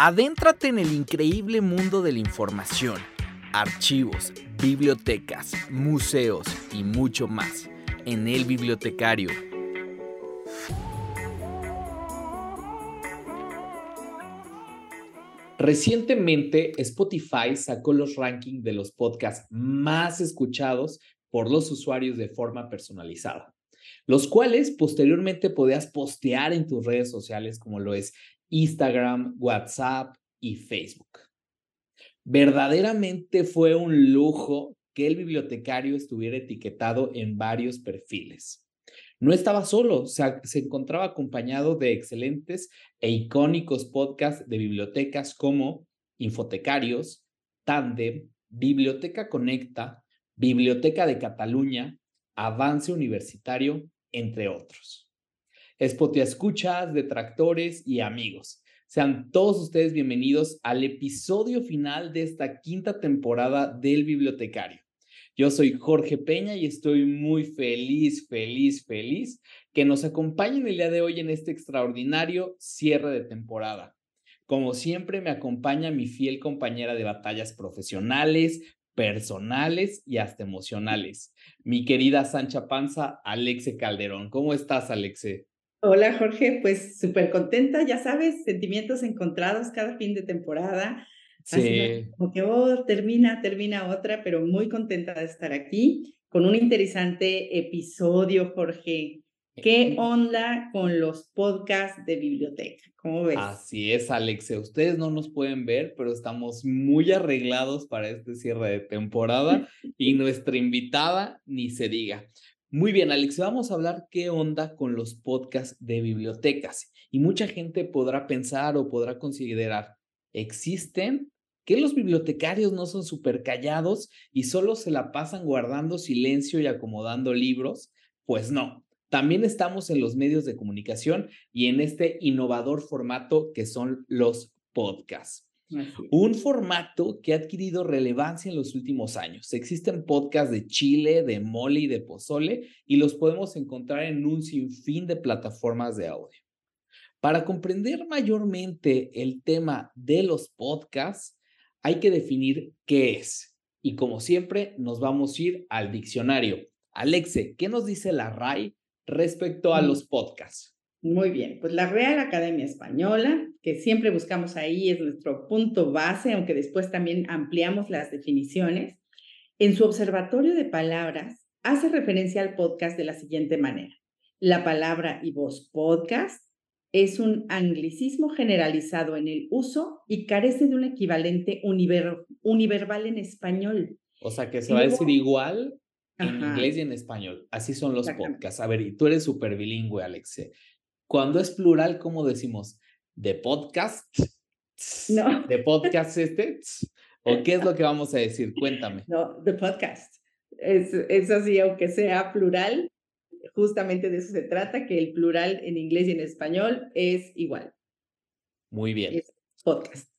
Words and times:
Adéntrate 0.00 0.68
en 0.68 0.78
el 0.78 0.92
increíble 0.92 1.60
mundo 1.60 2.02
de 2.02 2.12
la 2.12 2.20
información, 2.20 3.00
archivos, 3.52 4.32
bibliotecas, 4.62 5.54
museos 5.72 6.46
y 6.72 6.84
mucho 6.84 7.26
más 7.26 7.68
en 8.06 8.28
El 8.28 8.44
Bibliotecario. 8.44 9.30
Recientemente 15.58 16.80
Spotify 16.80 17.56
sacó 17.56 17.92
los 17.92 18.14
rankings 18.14 18.62
de 18.62 18.74
los 18.74 18.92
podcasts 18.92 19.48
más 19.50 20.20
escuchados 20.20 21.00
por 21.28 21.50
los 21.50 21.72
usuarios 21.72 22.16
de 22.16 22.28
forma 22.28 22.68
personalizada, 22.68 23.52
los 24.06 24.28
cuales 24.28 24.70
posteriormente 24.70 25.50
podías 25.50 25.88
postear 25.88 26.52
en 26.52 26.68
tus 26.68 26.86
redes 26.86 27.10
sociales 27.10 27.58
como 27.58 27.80
lo 27.80 27.94
es 27.94 28.14
Instagram, 28.50 29.36
WhatsApp 29.38 30.14
y 30.40 30.56
Facebook. 30.56 31.20
Verdaderamente 32.24 33.44
fue 33.44 33.74
un 33.74 34.12
lujo 34.12 34.76
que 34.94 35.06
el 35.06 35.16
bibliotecario 35.16 35.96
estuviera 35.96 36.36
etiquetado 36.36 37.10
en 37.14 37.38
varios 37.38 37.78
perfiles. 37.78 38.66
No 39.20 39.32
estaba 39.32 39.64
solo, 39.64 40.06
se, 40.06 40.22
se, 40.44 40.60
encontraba 40.60 41.06
acompañado 41.06 41.74
de 41.76 41.92
excelentes 41.92 42.70
e 43.00 43.10
icónicos 43.10 43.84
podcasts 43.86 44.48
de 44.48 44.58
bibliotecas 44.58 45.34
como 45.34 45.86
Infotecarios, 46.18 47.24
Tandem, 47.64 48.28
Biblioteca 48.48 49.28
Conecta, 49.28 50.02
Biblioteca 50.36 51.06
de 51.06 51.18
Cataluña, 51.18 51.98
Avance 52.36 52.92
Universitario, 52.92 53.88
entre 54.12 54.48
otros. 54.48 55.07
Escuchas, 55.78 56.92
detractores 56.92 57.86
y 57.86 58.00
amigos. 58.00 58.60
Sean 58.88 59.30
todos 59.30 59.60
ustedes 59.60 59.92
bienvenidos 59.92 60.58
al 60.64 60.82
episodio 60.82 61.62
final 61.62 62.12
de 62.12 62.22
esta 62.22 62.60
quinta 62.60 62.98
temporada 62.98 63.72
del 63.72 64.02
Bibliotecario. 64.02 64.80
Yo 65.36 65.52
soy 65.52 65.74
Jorge 65.74 66.18
Peña 66.18 66.56
y 66.56 66.66
estoy 66.66 67.06
muy 67.06 67.44
feliz, 67.44 68.26
feliz, 68.26 68.84
feliz 68.86 69.40
que 69.72 69.84
nos 69.84 70.02
acompañen 70.02 70.66
el 70.66 70.78
día 70.78 70.90
de 70.90 71.00
hoy 71.00 71.20
en 71.20 71.30
este 71.30 71.52
extraordinario 71.52 72.56
cierre 72.58 73.12
de 73.12 73.20
temporada. 73.20 73.94
Como 74.46 74.74
siempre, 74.74 75.20
me 75.20 75.30
acompaña 75.30 75.92
mi 75.92 76.08
fiel 76.08 76.40
compañera 76.40 76.96
de 76.96 77.04
batallas 77.04 77.52
profesionales, 77.52 78.62
personales 78.96 80.02
y 80.04 80.16
hasta 80.16 80.42
emocionales, 80.42 81.32
mi 81.62 81.84
querida 81.84 82.24
Sancha 82.24 82.66
Panza, 82.66 83.20
Alexe 83.22 83.76
Calderón. 83.76 84.28
¿Cómo 84.28 84.54
estás, 84.54 84.90
Alexe? 84.90 85.46
Hola 85.80 86.18
Jorge, 86.18 86.58
pues 86.60 86.98
súper 86.98 87.30
contenta, 87.30 87.86
ya 87.86 87.98
sabes, 87.98 88.42
sentimientos 88.44 89.04
encontrados 89.04 89.68
cada 89.68 89.96
fin 89.96 90.12
de 90.12 90.22
temporada. 90.22 91.06
Sí. 91.44 92.10
como 92.16 92.32
que 92.32 92.42
oh, 92.42 92.84
termina, 92.84 93.40
termina 93.40 93.88
otra, 93.88 94.22
pero 94.22 94.44
muy 94.44 94.68
contenta 94.68 95.14
de 95.14 95.24
estar 95.24 95.52
aquí 95.52 96.18
con 96.28 96.44
un 96.44 96.54
interesante 96.54 97.58
episodio, 97.58 98.52
Jorge. 98.54 99.22
¿Qué 99.62 99.94
onda 99.98 100.68
con 100.72 101.00
los 101.00 101.30
podcasts 101.34 102.04
de 102.06 102.16
biblioteca? 102.16 102.84
¿Cómo 102.96 103.24
ves? 103.24 103.36
Así 103.38 103.92
es, 103.92 104.10
Alexe. 104.10 104.58
Ustedes 104.58 104.98
no 104.98 105.10
nos 105.10 105.30
pueden 105.30 105.64
ver, 105.64 105.94
pero 105.96 106.12
estamos 106.12 106.64
muy 106.64 107.10
arreglados 107.12 107.86
para 107.86 108.08
este 108.08 108.34
cierre 108.34 108.70
de 108.70 108.80
temporada 108.80 109.68
y 109.96 110.14
nuestra 110.14 110.56
invitada 110.56 111.40
ni 111.46 111.70
se 111.70 111.88
diga. 111.88 112.28
Muy 112.70 112.92
bien, 112.92 113.10
Alex, 113.10 113.38
vamos 113.38 113.70
a 113.70 113.74
hablar 113.74 114.08
qué 114.10 114.28
onda 114.28 114.76
con 114.76 114.94
los 114.94 115.14
podcasts 115.14 115.78
de 115.80 116.02
bibliotecas. 116.02 116.92
Y 117.10 117.18
mucha 117.18 117.48
gente 117.48 117.86
podrá 117.86 118.26
pensar 118.26 118.76
o 118.76 118.90
podrá 118.90 119.18
considerar, 119.18 119.96
¿existen? 120.34 121.32
¿Que 121.64 121.80
los 121.80 121.94
bibliotecarios 121.94 122.74
no 122.74 122.84
son 122.84 123.04
súper 123.04 123.42
callados 123.42 124.10
y 124.32 124.42
solo 124.42 124.74
se 124.74 124.90
la 124.90 125.12
pasan 125.12 125.46
guardando 125.46 125.96
silencio 125.96 126.60
y 126.60 126.66
acomodando 126.66 127.32
libros? 127.32 127.90
Pues 128.26 128.50
no, 128.50 128.84
también 129.08 129.46
estamos 129.46 129.88
en 129.88 130.02
los 130.02 130.14
medios 130.14 130.44
de 130.44 130.56
comunicación 130.56 131.30
y 131.50 131.68
en 131.68 131.80
este 131.80 132.18
innovador 132.20 132.82
formato 132.82 133.50
que 133.54 133.64
son 133.64 134.04
los 134.08 134.52
podcasts. 134.74 135.47
Un 136.10 136.34
formato 136.34 137.20
que 137.20 137.32
ha 137.32 137.36
adquirido 137.36 137.84
relevancia 137.84 138.50
en 138.50 138.56
los 138.56 138.74
últimos 138.74 139.16
años. 139.16 139.52
Existen 139.52 140.04
podcasts 140.04 140.50
de 140.50 140.66
Chile, 140.66 141.22
de 141.22 141.40
mole 141.40 141.80
y 141.80 141.86
de 141.86 142.00
pozole 142.00 142.70
y 142.86 142.96
los 142.96 143.14
podemos 143.14 143.54
encontrar 143.56 144.04
en 144.04 144.24
un 144.24 144.42
sinfín 144.42 145.06
de 145.06 145.16
plataformas 145.16 145.96
de 145.96 146.08
audio. 146.08 146.40
Para 147.20 147.44
comprender 147.44 148.06
mayormente 148.06 149.10
el 149.20 149.42
tema 149.42 149.92
de 149.94 150.22
los 150.22 150.50
podcasts, 150.50 151.36
hay 151.82 151.96
que 152.00 152.10
definir 152.10 152.72
qué 152.86 153.16
es. 153.16 153.56
Y 153.82 153.94
como 153.94 154.20
siempre, 154.20 154.74
nos 154.78 155.00
vamos 155.00 155.38
a 155.38 155.42
ir 155.42 155.66
al 155.68 155.92
diccionario. 155.92 156.58
Alexe, 156.92 157.54
¿qué 157.56 157.68
nos 157.68 157.86
dice 157.86 158.12
la 158.12 158.30
RAI 158.30 158.76
respecto 159.06 159.74
a 159.74 159.82
los 159.82 160.04
podcasts? 160.04 160.77
Muy 161.00 161.30
bien, 161.30 161.58
pues 161.60 161.72
la 161.72 161.88
Real 161.88 162.18
Academia 162.18 162.64
Española, 162.64 163.46
que 163.62 163.76
siempre 163.76 164.10
buscamos 164.10 164.56
ahí, 164.56 164.90
es 164.90 164.98
nuestro 164.98 165.46
punto 165.46 165.92
base, 165.92 166.32
aunque 166.32 166.54
después 166.54 166.90
también 166.90 167.30
ampliamos 167.30 167.88
las 167.88 168.10
definiciones, 168.10 168.98
en 169.60 169.74
su 169.74 169.84
observatorio 169.84 170.54
de 170.54 170.64
palabras 170.64 171.46
hace 171.62 171.88
referencia 171.88 172.42
al 172.42 172.54
podcast 172.54 172.96
de 172.96 173.04
la 173.04 173.14
siguiente 173.14 173.58
manera. 173.58 173.94
La 174.40 174.64
palabra 174.64 175.20
y 175.22 175.32
voz 175.32 175.70
podcast 175.72 176.44
es 176.92 177.20
un 177.20 177.44
anglicismo 177.48 178.28
generalizado 178.30 179.16
en 179.16 179.28
el 179.28 179.48
uso 179.50 180.00
y 180.08 180.26
carece 180.26 180.66
de 180.66 180.74
un 180.74 180.84
equivalente 180.84 181.60
univerbal 181.62 183.06
en 183.06 183.18
español. 183.18 183.98
O 184.20 184.30
sea, 184.30 184.50
que 184.50 184.62
se 184.62 184.72
va 184.72 184.80
a 184.80 184.84
decir 184.84 185.10
igual 185.10 185.74
en 186.18 186.40
inglés 186.40 186.76
y 186.76 186.80
en 186.80 186.92
español. 186.92 187.46
Así 187.50 187.74
son 187.74 187.94
los 187.94 188.08
podcasts. 188.10 188.60
A 188.60 188.66
ver, 188.66 188.80
y 188.80 188.96
tú 188.96 189.06
eres 189.06 189.24
súper 189.24 189.56
bilingüe, 189.56 190.02
Alexe. 190.02 190.52
Cuando 191.08 191.40
es 191.40 191.52
plural, 191.52 191.98
¿cómo 191.98 192.22
decimos? 192.22 192.78
¿De 193.14 193.34
podcast? 193.34 194.06
No. 195.08 195.42
¿De 195.48 195.58
podcast 195.60 196.18
este? 196.18 196.60
¿O 197.22 197.42
qué 197.42 197.54
es 197.54 197.64
lo 197.64 197.74
que 197.74 197.82
vamos 197.82 198.14
a 198.14 198.18
decir? 198.18 198.52
Cuéntame. 198.52 199.04
No, 199.06 199.40
de 199.40 199.54
podcast. 199.54 200.14
Es, 200.58 200.92
es 200.92 201.30
así, 201.30 201.58
aunque 201.60 201.88
sea 201.88 202.30
plural, 202.30 202.92
justamente 203.54 204.10
de 204.10 204.18
eso 204.18 204.32
se 204.32 204.42
trata, 204.42 204.84
que 204.84 204.98
el 204.98 205.14
plural 205.14 205.60
en 205.64 205.78
inglés 205.78 206.08
y 206.08 206.12
en 206.12 206.20
español 206.20 206.92
es 206.94 207.32
igual. 207.34 207.72
Muy 208.70 208.92
bien. 208.92 209.14
Es 209.14 209.32
podcast. 209.64 210.12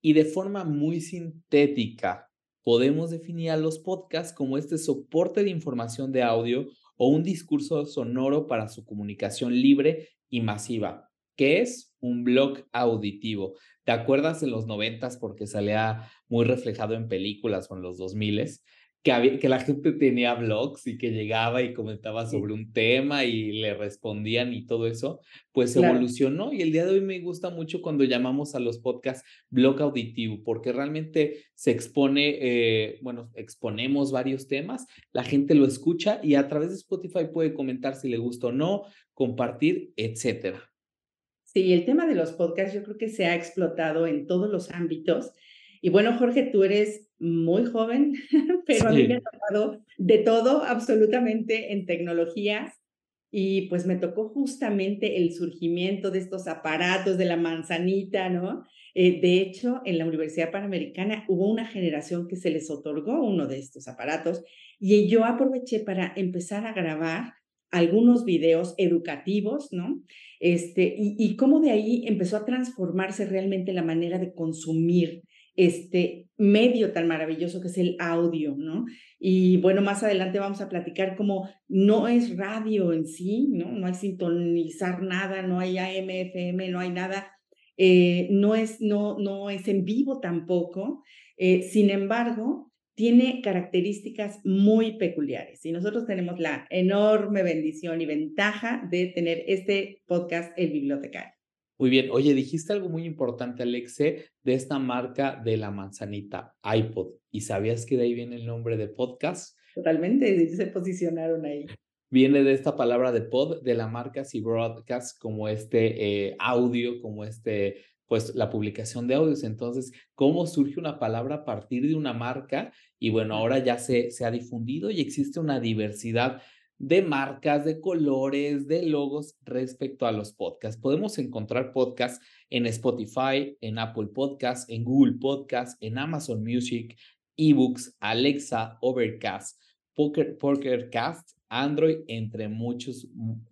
Y 0.00 0.14
de 0.14 0.24
forma 0.24 0.64
muy 0.64 1.02
sintética, 1.02 2.30
podemos 2.62 3.10
definir 3.10 3.50
a 3.50 3.58
los 3.58 3.78
podcasts 3.78 4.32
como 4.32 4.56
este 4.56 4.78
soporte 4.78 5.44
de 5.44 5.50
información 5.50 6.12
de 6.12 6.22
audio 6.22 6.66
o 6.96 7.08
un 7.08 7.22
discurso 7.22 7.84
sonoro 7.84 8.46
para 8.46 8.68
su 8.68 8.86
comunicación 8.86 9.52
libre 9.52 10.08
y 10.28 10.40
masiva, 10.40 11.10
que 11.36 11.60
es 11.60 11.94
un 12.00 12.24
blog 12.24 12.64
auditivo. 12.72 13.54
¿Te 13.84 13.92
acuerdas 13.92 14.42
en 14.42 14.50
los 14.50 14.66
noventas 14.66 15.16
porque 15.16 15.46
salía 15.46 16.10
muy 16.28 16.44
reflejado 16.44 16.94
en 16.94 17.08
películas 17.08 17.70
o 17.70 17.76
en 17.76 17.82
los 17.82 17.98
dos 17.98 18.14
miles? 18.14 18.62
Que, 19.04 19.38
que 19.38 19.48
la 19.50 19.60
gente 19.60 19.92
tenía 19.92 20.34
blogs 20.34 20.86
y 20.86 20.96
que 20.96 21.10
llegaba 21.12 21.62
y 21.62 21.74
comentaba 21.74 22.26
sobre 22.26 22.54
un 22.54 22.72
tema 22.72 23.24
y 23.24 23.52
le 23.52 23.74
respondían 23.74 24.54
y 24.54 24.64
todo 24.64 24.86
eso, 24.86 25.20
pues 25.52 25.76
evolucionó 25.76 26.52
y 26.54 26.62
el 26.62 26.72
día 26.72 26.86
de 26.86 26.92
hoy 26.92 27.00
me 27.02 27.20
gusta 27.20 27.50
mucho 27.50 27.82
cuando 27.82 28.02
llamamos 28.04 28.54
a 28.54 28.60
los 28.60 28.78
podcasts 28.78 29.22
blog 29.50 29.82
auditivo, 29.82 30.42
porque 30.42 30.72
realmente 30.72 31.44
se 31.54 31.70
expone, 31.70 32.38
eh, 32.40 32.98
bueno, 33.02 33.30
exponemos 33.34 34.10
varios 34.10 34.48
temas, 34.48 34.86
la 35.12 35.22
gente 35.22 35.54
lo 35.54 35.66
escucha 35.66 36.18
y 36.22 36.34
a 36.34 36.48
través 36.48 36.70
de 36.70 36.76
Spotify 36.76 37.26
puede 37.30 37.52
comentar 37.52 37.96
si 37.96 38.08
le 38.08 38.16
gusta 38.16 38.46
o 38.46 38.52
no, 38.52 38.84
compartir, 39.12 39.92
etcétera. 39.96 40.62
Sí, 41.54 41.72
el 41.72 41.84
tema 41.84 42.06
de 42.06 42.16
los 42.16 42.32
podcasts 42.32 42.74
yo 42.74 42.82
creo 42.82 42.98
que 42.98 43.08
se 43.08 43.26
ha 43.26 43.36
explotado 43.36 44.08
en 44.08 44.26
todos 44.26 44.50
los 44.50 44.72
ámbitos. 44.72 45.30
Y 45.84 45.90
bueno, 45.90 46.16
Jorge, 46.16 46.44
tú 46.44 46.64
eres 46.64 47.10
muy 47.18 47.66
joven, 47.66 48.14
pero 48.66 48.88
a 48.88 48.92
mí 48.92 49.06
me 49.06 49.16
ha 49.16 49.20
tocado 49.20 49.84
de 49.98 50.16
todo 50.16 50.64
absolutamente 50.64 51.74
en 51.74 51.84
tecnologías. 51.84 52.72
Y 53.30 53.68
pues 53.68 53.84
me 53.84 53.96
tocó 53.96 54.30
justamente 54.30 55.18
el 55.18 55.34
surgimiento 55.34 56.10
de 56.10 56.20
estos 56.20 56.48
aparatos 56.48 57.18
de 57.18 57.26
la 57.26 57.36
manzanita, 57.36 58.30
¿no? 58.30 58.64
Eh, 58.94 59.20
de 59.20 59.42
hecho, 59.42 59.82
en 59.84 59.98
la 59.98 60.06
Universidad 60.06 60.50
Panamericana 60.50 61.26
hubo 61.28 61.52
una 61.52 61.66
generación 61.66 62.28
que 62.28 62.36
se 62.36 62.48
les 62.48 62.70
otorgó 62.70 63.22
uno 63.22 63.46
de 63.46 63.58
estos 63.58 63.86
aparatos 63.86 64.42
y 64.80 65.06
yo 65.06 65.26
aproveché 65.26 65.80
para 65.80 66.14
empezar 66.16 66.66
a 66.66 66.72
grabar 66.72 67.34
algunos 67.70 68.24
videos 68.24 68.74
educativos, 68.78 69.68
¿no? 69.70 70.02
Este, 70.40 70.94
y, 70.96 71.14
y 71.18 71.36
cómo 71.36 71.60
de 71.60 71.72
ahí 71.72 72.04
empezó 72.06 72.38
a 72.38 72.46
transformarse 72.46 73.26
realmente 73.26 73.74
la 73.74 73.82
manera 73.82 74.18
de 74.18 74.32
consumir 74.32 75.24
este 75.56 76.28
medio 76.36 76.92
tan 76.92 77.06
maravilloso 77.06 77.60
que 77.60 77.68
es 77.68 77.78
el 77.78 77.96
audio, 78.00 78.54
¿no? 78.56 78.86
Y 79.18 79.58
bueno, 79.58 79.82
más 79.82 80.02
adelante 80.02 80.38
vamos 80.38 80.60
a 80.60 80.68
platicar 80.68 81.16
cómo 81.16 81.48
no 81.68 82.08
es 82.08 82.36
radio 82.36 82.92
en 82.92 83.06
sí, 83.06 83.48
¿no? 83.52 83.70
No 83.72 83.86
hay 83.86 83.94
sintonizar 83.94 85.02
nada, 85.02 85.42
no 85.42 85.60
hay 85.60 85.78
AM, 85.78 86.10
FM, 86.10 86.68
no 86.70 86.80
hay 86.80 86.90
nada. 86.90 87.30
eh, 87.76 88.28
no, 88.30 88.54
es, 88.54 88.80
no, 88.80 89.18
no 89.18 89.50
es 89.50 89.66
en 89.68 89.84
vivo 89.84 90.20
tampoco. 90.20 91.02
Eh, 91.36 91.62
sin 91.62 91.90
embargo, 91.90 92.72
tiene 92.94 93.40
características 93.42 94.40
muy 94.44 94.96
peculiares 94.98 95.64
y 95.66 95.72
nosotros 95.72 96.06
tenemos 96.06 96.38
la 96.38 96.66
enorme 96.70 97.42
bendición 97.42 98.00
y 98.00 98.06
ventaja 98.06 98.86
de 98.90 99.06
tener 99.06 99.42
este 99.48 100.02
podcast 100.06 100.52
El 100.56 100.70
Bibliotecario. 100.70 101.33
Muy 101.78 101.90
bien. 101.90 102.08
Oye, 102.12 102.34
dijiste 102.34 102.72
algo 102.72 102.88
muy 102.88 103.04
importante, 103.04 103.64
Alexe, 103.64 104.26
de 104.42 104.54
esta 104.54 104.78
marca 104.78 105.40
de 105.44 105.56
la 105.56 105.70
manzanita, 105.70 106.54
iPod. 106.62 107.14
¿Y 107.30 107.40
sabías 107.40 107.84
que 107.84 107.96
de 107.96 108.04
ahí 108.04 108.14
viene 108.14 108.36
el 108.36 108.46
nombre 108.46 108.76
de 108.76 108.88
podcast? 108.88 109.58
Totalmente, 109.74 110.48
se 110.48 110.66
posicionaron 110.68 111.44
ahí. 111.44 111.66
Viene 112.10 112.44
de 112.44 112.52
esta 112.52 112.76
palabra 112.76 113.10
de 113.10 113.22
pod, 113.22 113.62
de 113.62 113.74
la 113.74 113.88
marca 113.88 114.22
y 114.32 114.40
broadcast, 114.40 115.18
como 115.18 115.48
este 115.48 116.28
eh, 116.28 116.36
audio, 116.38 117.00
como 117.00 117.24
este 117.24 117.82
pues 118.06 118.34
la 118.34 118.50
publicación 118.50 119.08
de 119.08 119.14
audios. 119.14 119.42
Entonces, 119.42 119.90
¿cómo 120.14 120.46
surge 120.46 120.78
una 120.78 120.98
palabra 121.00 121.36
a 121.36 121.44
partir 121.44 121.88
de 121.88 121.96
una 121.96 122.12
marca? 122.12 122.72
Y 123.00 123.10
bueno, 123.10 123.34
ahora 123.34 123.58
ya 123.58 123.78
se, 123.78 124.10
se 124.10 124.24
ha 124.24 124.30
difundido 124.30 124.90
y 124.90 125.00
existe 125.00 125.40
una 125.40 125.58
diversidad 125.58 126.42
de 126.86 127.00
marcas, 127.00 127.64
de 127.64 127.80
colores, 127.80 128.68
de 128.68 128.82
logos 128.82 129.36
respecto 129.42 130.06
a 130.06 130.12
los 130.12 130.34
podcasts. 130.34 130.78
Podemos 130.78 131.16
encontrar 131.18 131.72
podcasts 131.72 132.24
en 132.50 132.66
Spotify, 132.66 133.56
en 133.62 133.78
Apple 133.78 134.08
Podcasts, 134.08 134.68
en 134.68 134.84
Google 134.84 135.14
Podcasts, 135.14 135.78
en 135.80 135.96
Amazon 135.96 136.44
Music, 136.44 136.94
eBooks, 137.38 137.96
Alexa, 138.00 138.76
Overcast, 138.82 139.58
Poker, 139.94 140.36
Pokercast, 140.36 141.30
Android, 141.48 142.00
entre 142.06 142.48
muchas 142.48 143.06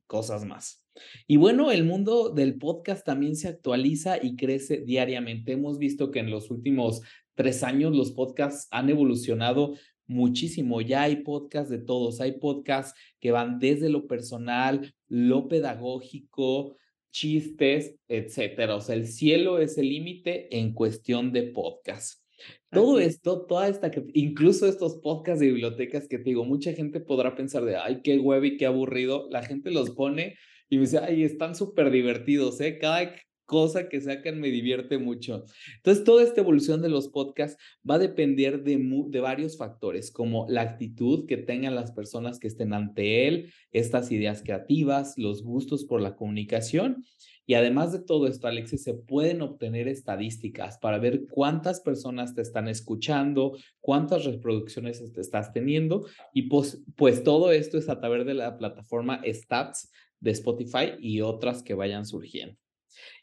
cosas 0.06 0.44
más. 0.44 0.84
Y 1.26 1.38
bueno, 1.38 1.72
el 1.72 1.84
mundo 1.84 2.28
del 2.28 2.58
podcast 2.58 3.06
también 3.06 3.34
se 3.36 3.48
actualiza 3.48 4.22
y 4.22 4.36
crece 4.36 4.82
diariamente. 4.84 5.52
Hemos 5.52 5.78
visto 5.78 6.10
que 6.10 6.18
en 6.18 6.30
los 6.30 6.50
últimos 6.50 7.00
tres 7.34 7.62
años 7.62 7.96
los 7.96 8.12
podcasts 8.12 8.68
han 8.70 8.90
evolucionado 8.90 9.72
muchísimo. 10.06 10.80
Ya 10.80 11.02
hay 11.02 11.16
podcasts 11.16 11.70
de 11.70 11.78
todos. 11.78 12.20
Hay 12.20 12.32
podcasts 12.32 12.98
que 13.20 13.30
van 13.30 13.58
desde 13.58 13.88
lo 13.88 14.06
personal, 14.06 14.94
lo 15.08 15.48
pedagógico, 15.48 16.76
chistes, 17.10 17.94
etcétera. 18.08 18.76
O 18.76 18.80
sea, 18.80 18.96
el 18.96 19.06
cielo 19.06 19.58
es 19.58 19.78
el 19.78 19.88
límite 19.88 20.56
en 20.58 20.74
cuestión 20.74 21.32
de 21.32 21.44
podcasts. 21.44 22.22
Todo 22.70 22.98
esto, 22.98 23.46
toda 23.46 23.68
esta, 23.68 23.90
incluso 24.14 24.66
estos 24.66 24.96
podcasts 24.96 25.40
de 25.40 25.46
bibliotecas 25.46 26.08
que 26.08 26.18
te 26.18 26.24
digo, 26.24 26.44
mucha 26.44 26.72
gente 26.72 27.00
podrá 27.00 27.36
pensar 27.36 27.64
de, 27.64 27.76
ay, 27.76 28.00
qué 28.02 28.18
huevo 28.18 28.44
y 28.44 28.56
qué 28.56 28.66
aburrido. 28.66 29.28
La 29.30 29.42
gente 29.42 29.70
los 29.70 29.90
pone 29.90 30.36
y 30.68 30.76
me 30.76 30.82
dice, 30.82 30.98
ay, 30.98 31.22
están 31.22 31.54
súper 31.54 31.90
divertidos, 31.90 32.60
¿eh? 32.60 32.78
Cada 32.78 33.14
cosa 33.52 33.90
que 33.90 34.00
sacan 34.00 34.40
me 34.40 34.48
divierte 34.48 34.96
mucho. 34.96 35.44
Entonces, 35.76 36.04
toda 36.04 36.22
esta 36.22 36.40
evolución 36.40 36.80
de 36.80 36.88
los 36.88 37.08
podcasts 37.08 37.62
va 37.88 37.96
a 37.96 37.98
depender 37.98 38.62
de, 38.62 38.80
de 39.10 39.20
varios 39.20 39.58
factores, 39.58 40.10
como 40.10 40.46
la 40.48 40.62
actitud 40.62 41.26
que 41.26 41.36
tengan 41.36 41.74
las 41.74 41.92
personas 41.92 42.38
que 42.38 42.48
estén 42.48 42.72
ante 42.72 43.28
él, 43.28 43.52
estas 43.72 44.10
ideas 44.10 44.42
creativas, 44.42 45.18
los 45.18 45.42
gustos 45.42 45.84
por 45.84 46.00
la 46.00 46.16
comunicación. 46.16 47.04
Y 47.44 47.52
además 47.52 47.92
de 47.92 47.98
todo 47.98 48.26
esto, 48.26 48.46
Alexis, 48.46 48.84
se 48.84 48.94
pueden 48.94 49.42
obtener 49.42 49.86
estadísticas 49.86 50.78
para 50.78 50.98
ver 50.98 51.26
cuántas 51.28 51.80
personas 51.80 52.34
te 52.34 52.40
están 52.40 52.68
escuchando, 52.68 53.58
cuántas 53.80 54.24
reproducciones 54.24 55.12
te 55.12 55.20
estás 55.20 55.52
teniendo. 55.52 56.06
Y 56.32 56.44
pues, 56.44 56.82
pues 56.96 57.22
todo 57.22 57.52
esto 57.52 57.76
es 57.76 57.90
a 57.90 58.00
través 58.00 58.24
de 58.24 58.32
la 58.32 58.56
plataforma 58.56 59.20
Stats 59.26 59.92
de 60.20 60.30
Spotify 60.30 60.92
y 61.00 61.20
otras 61.20 61.62
que 61.62 61.74
vayan 61.74 62.06
surgiendo. 62.06 62.61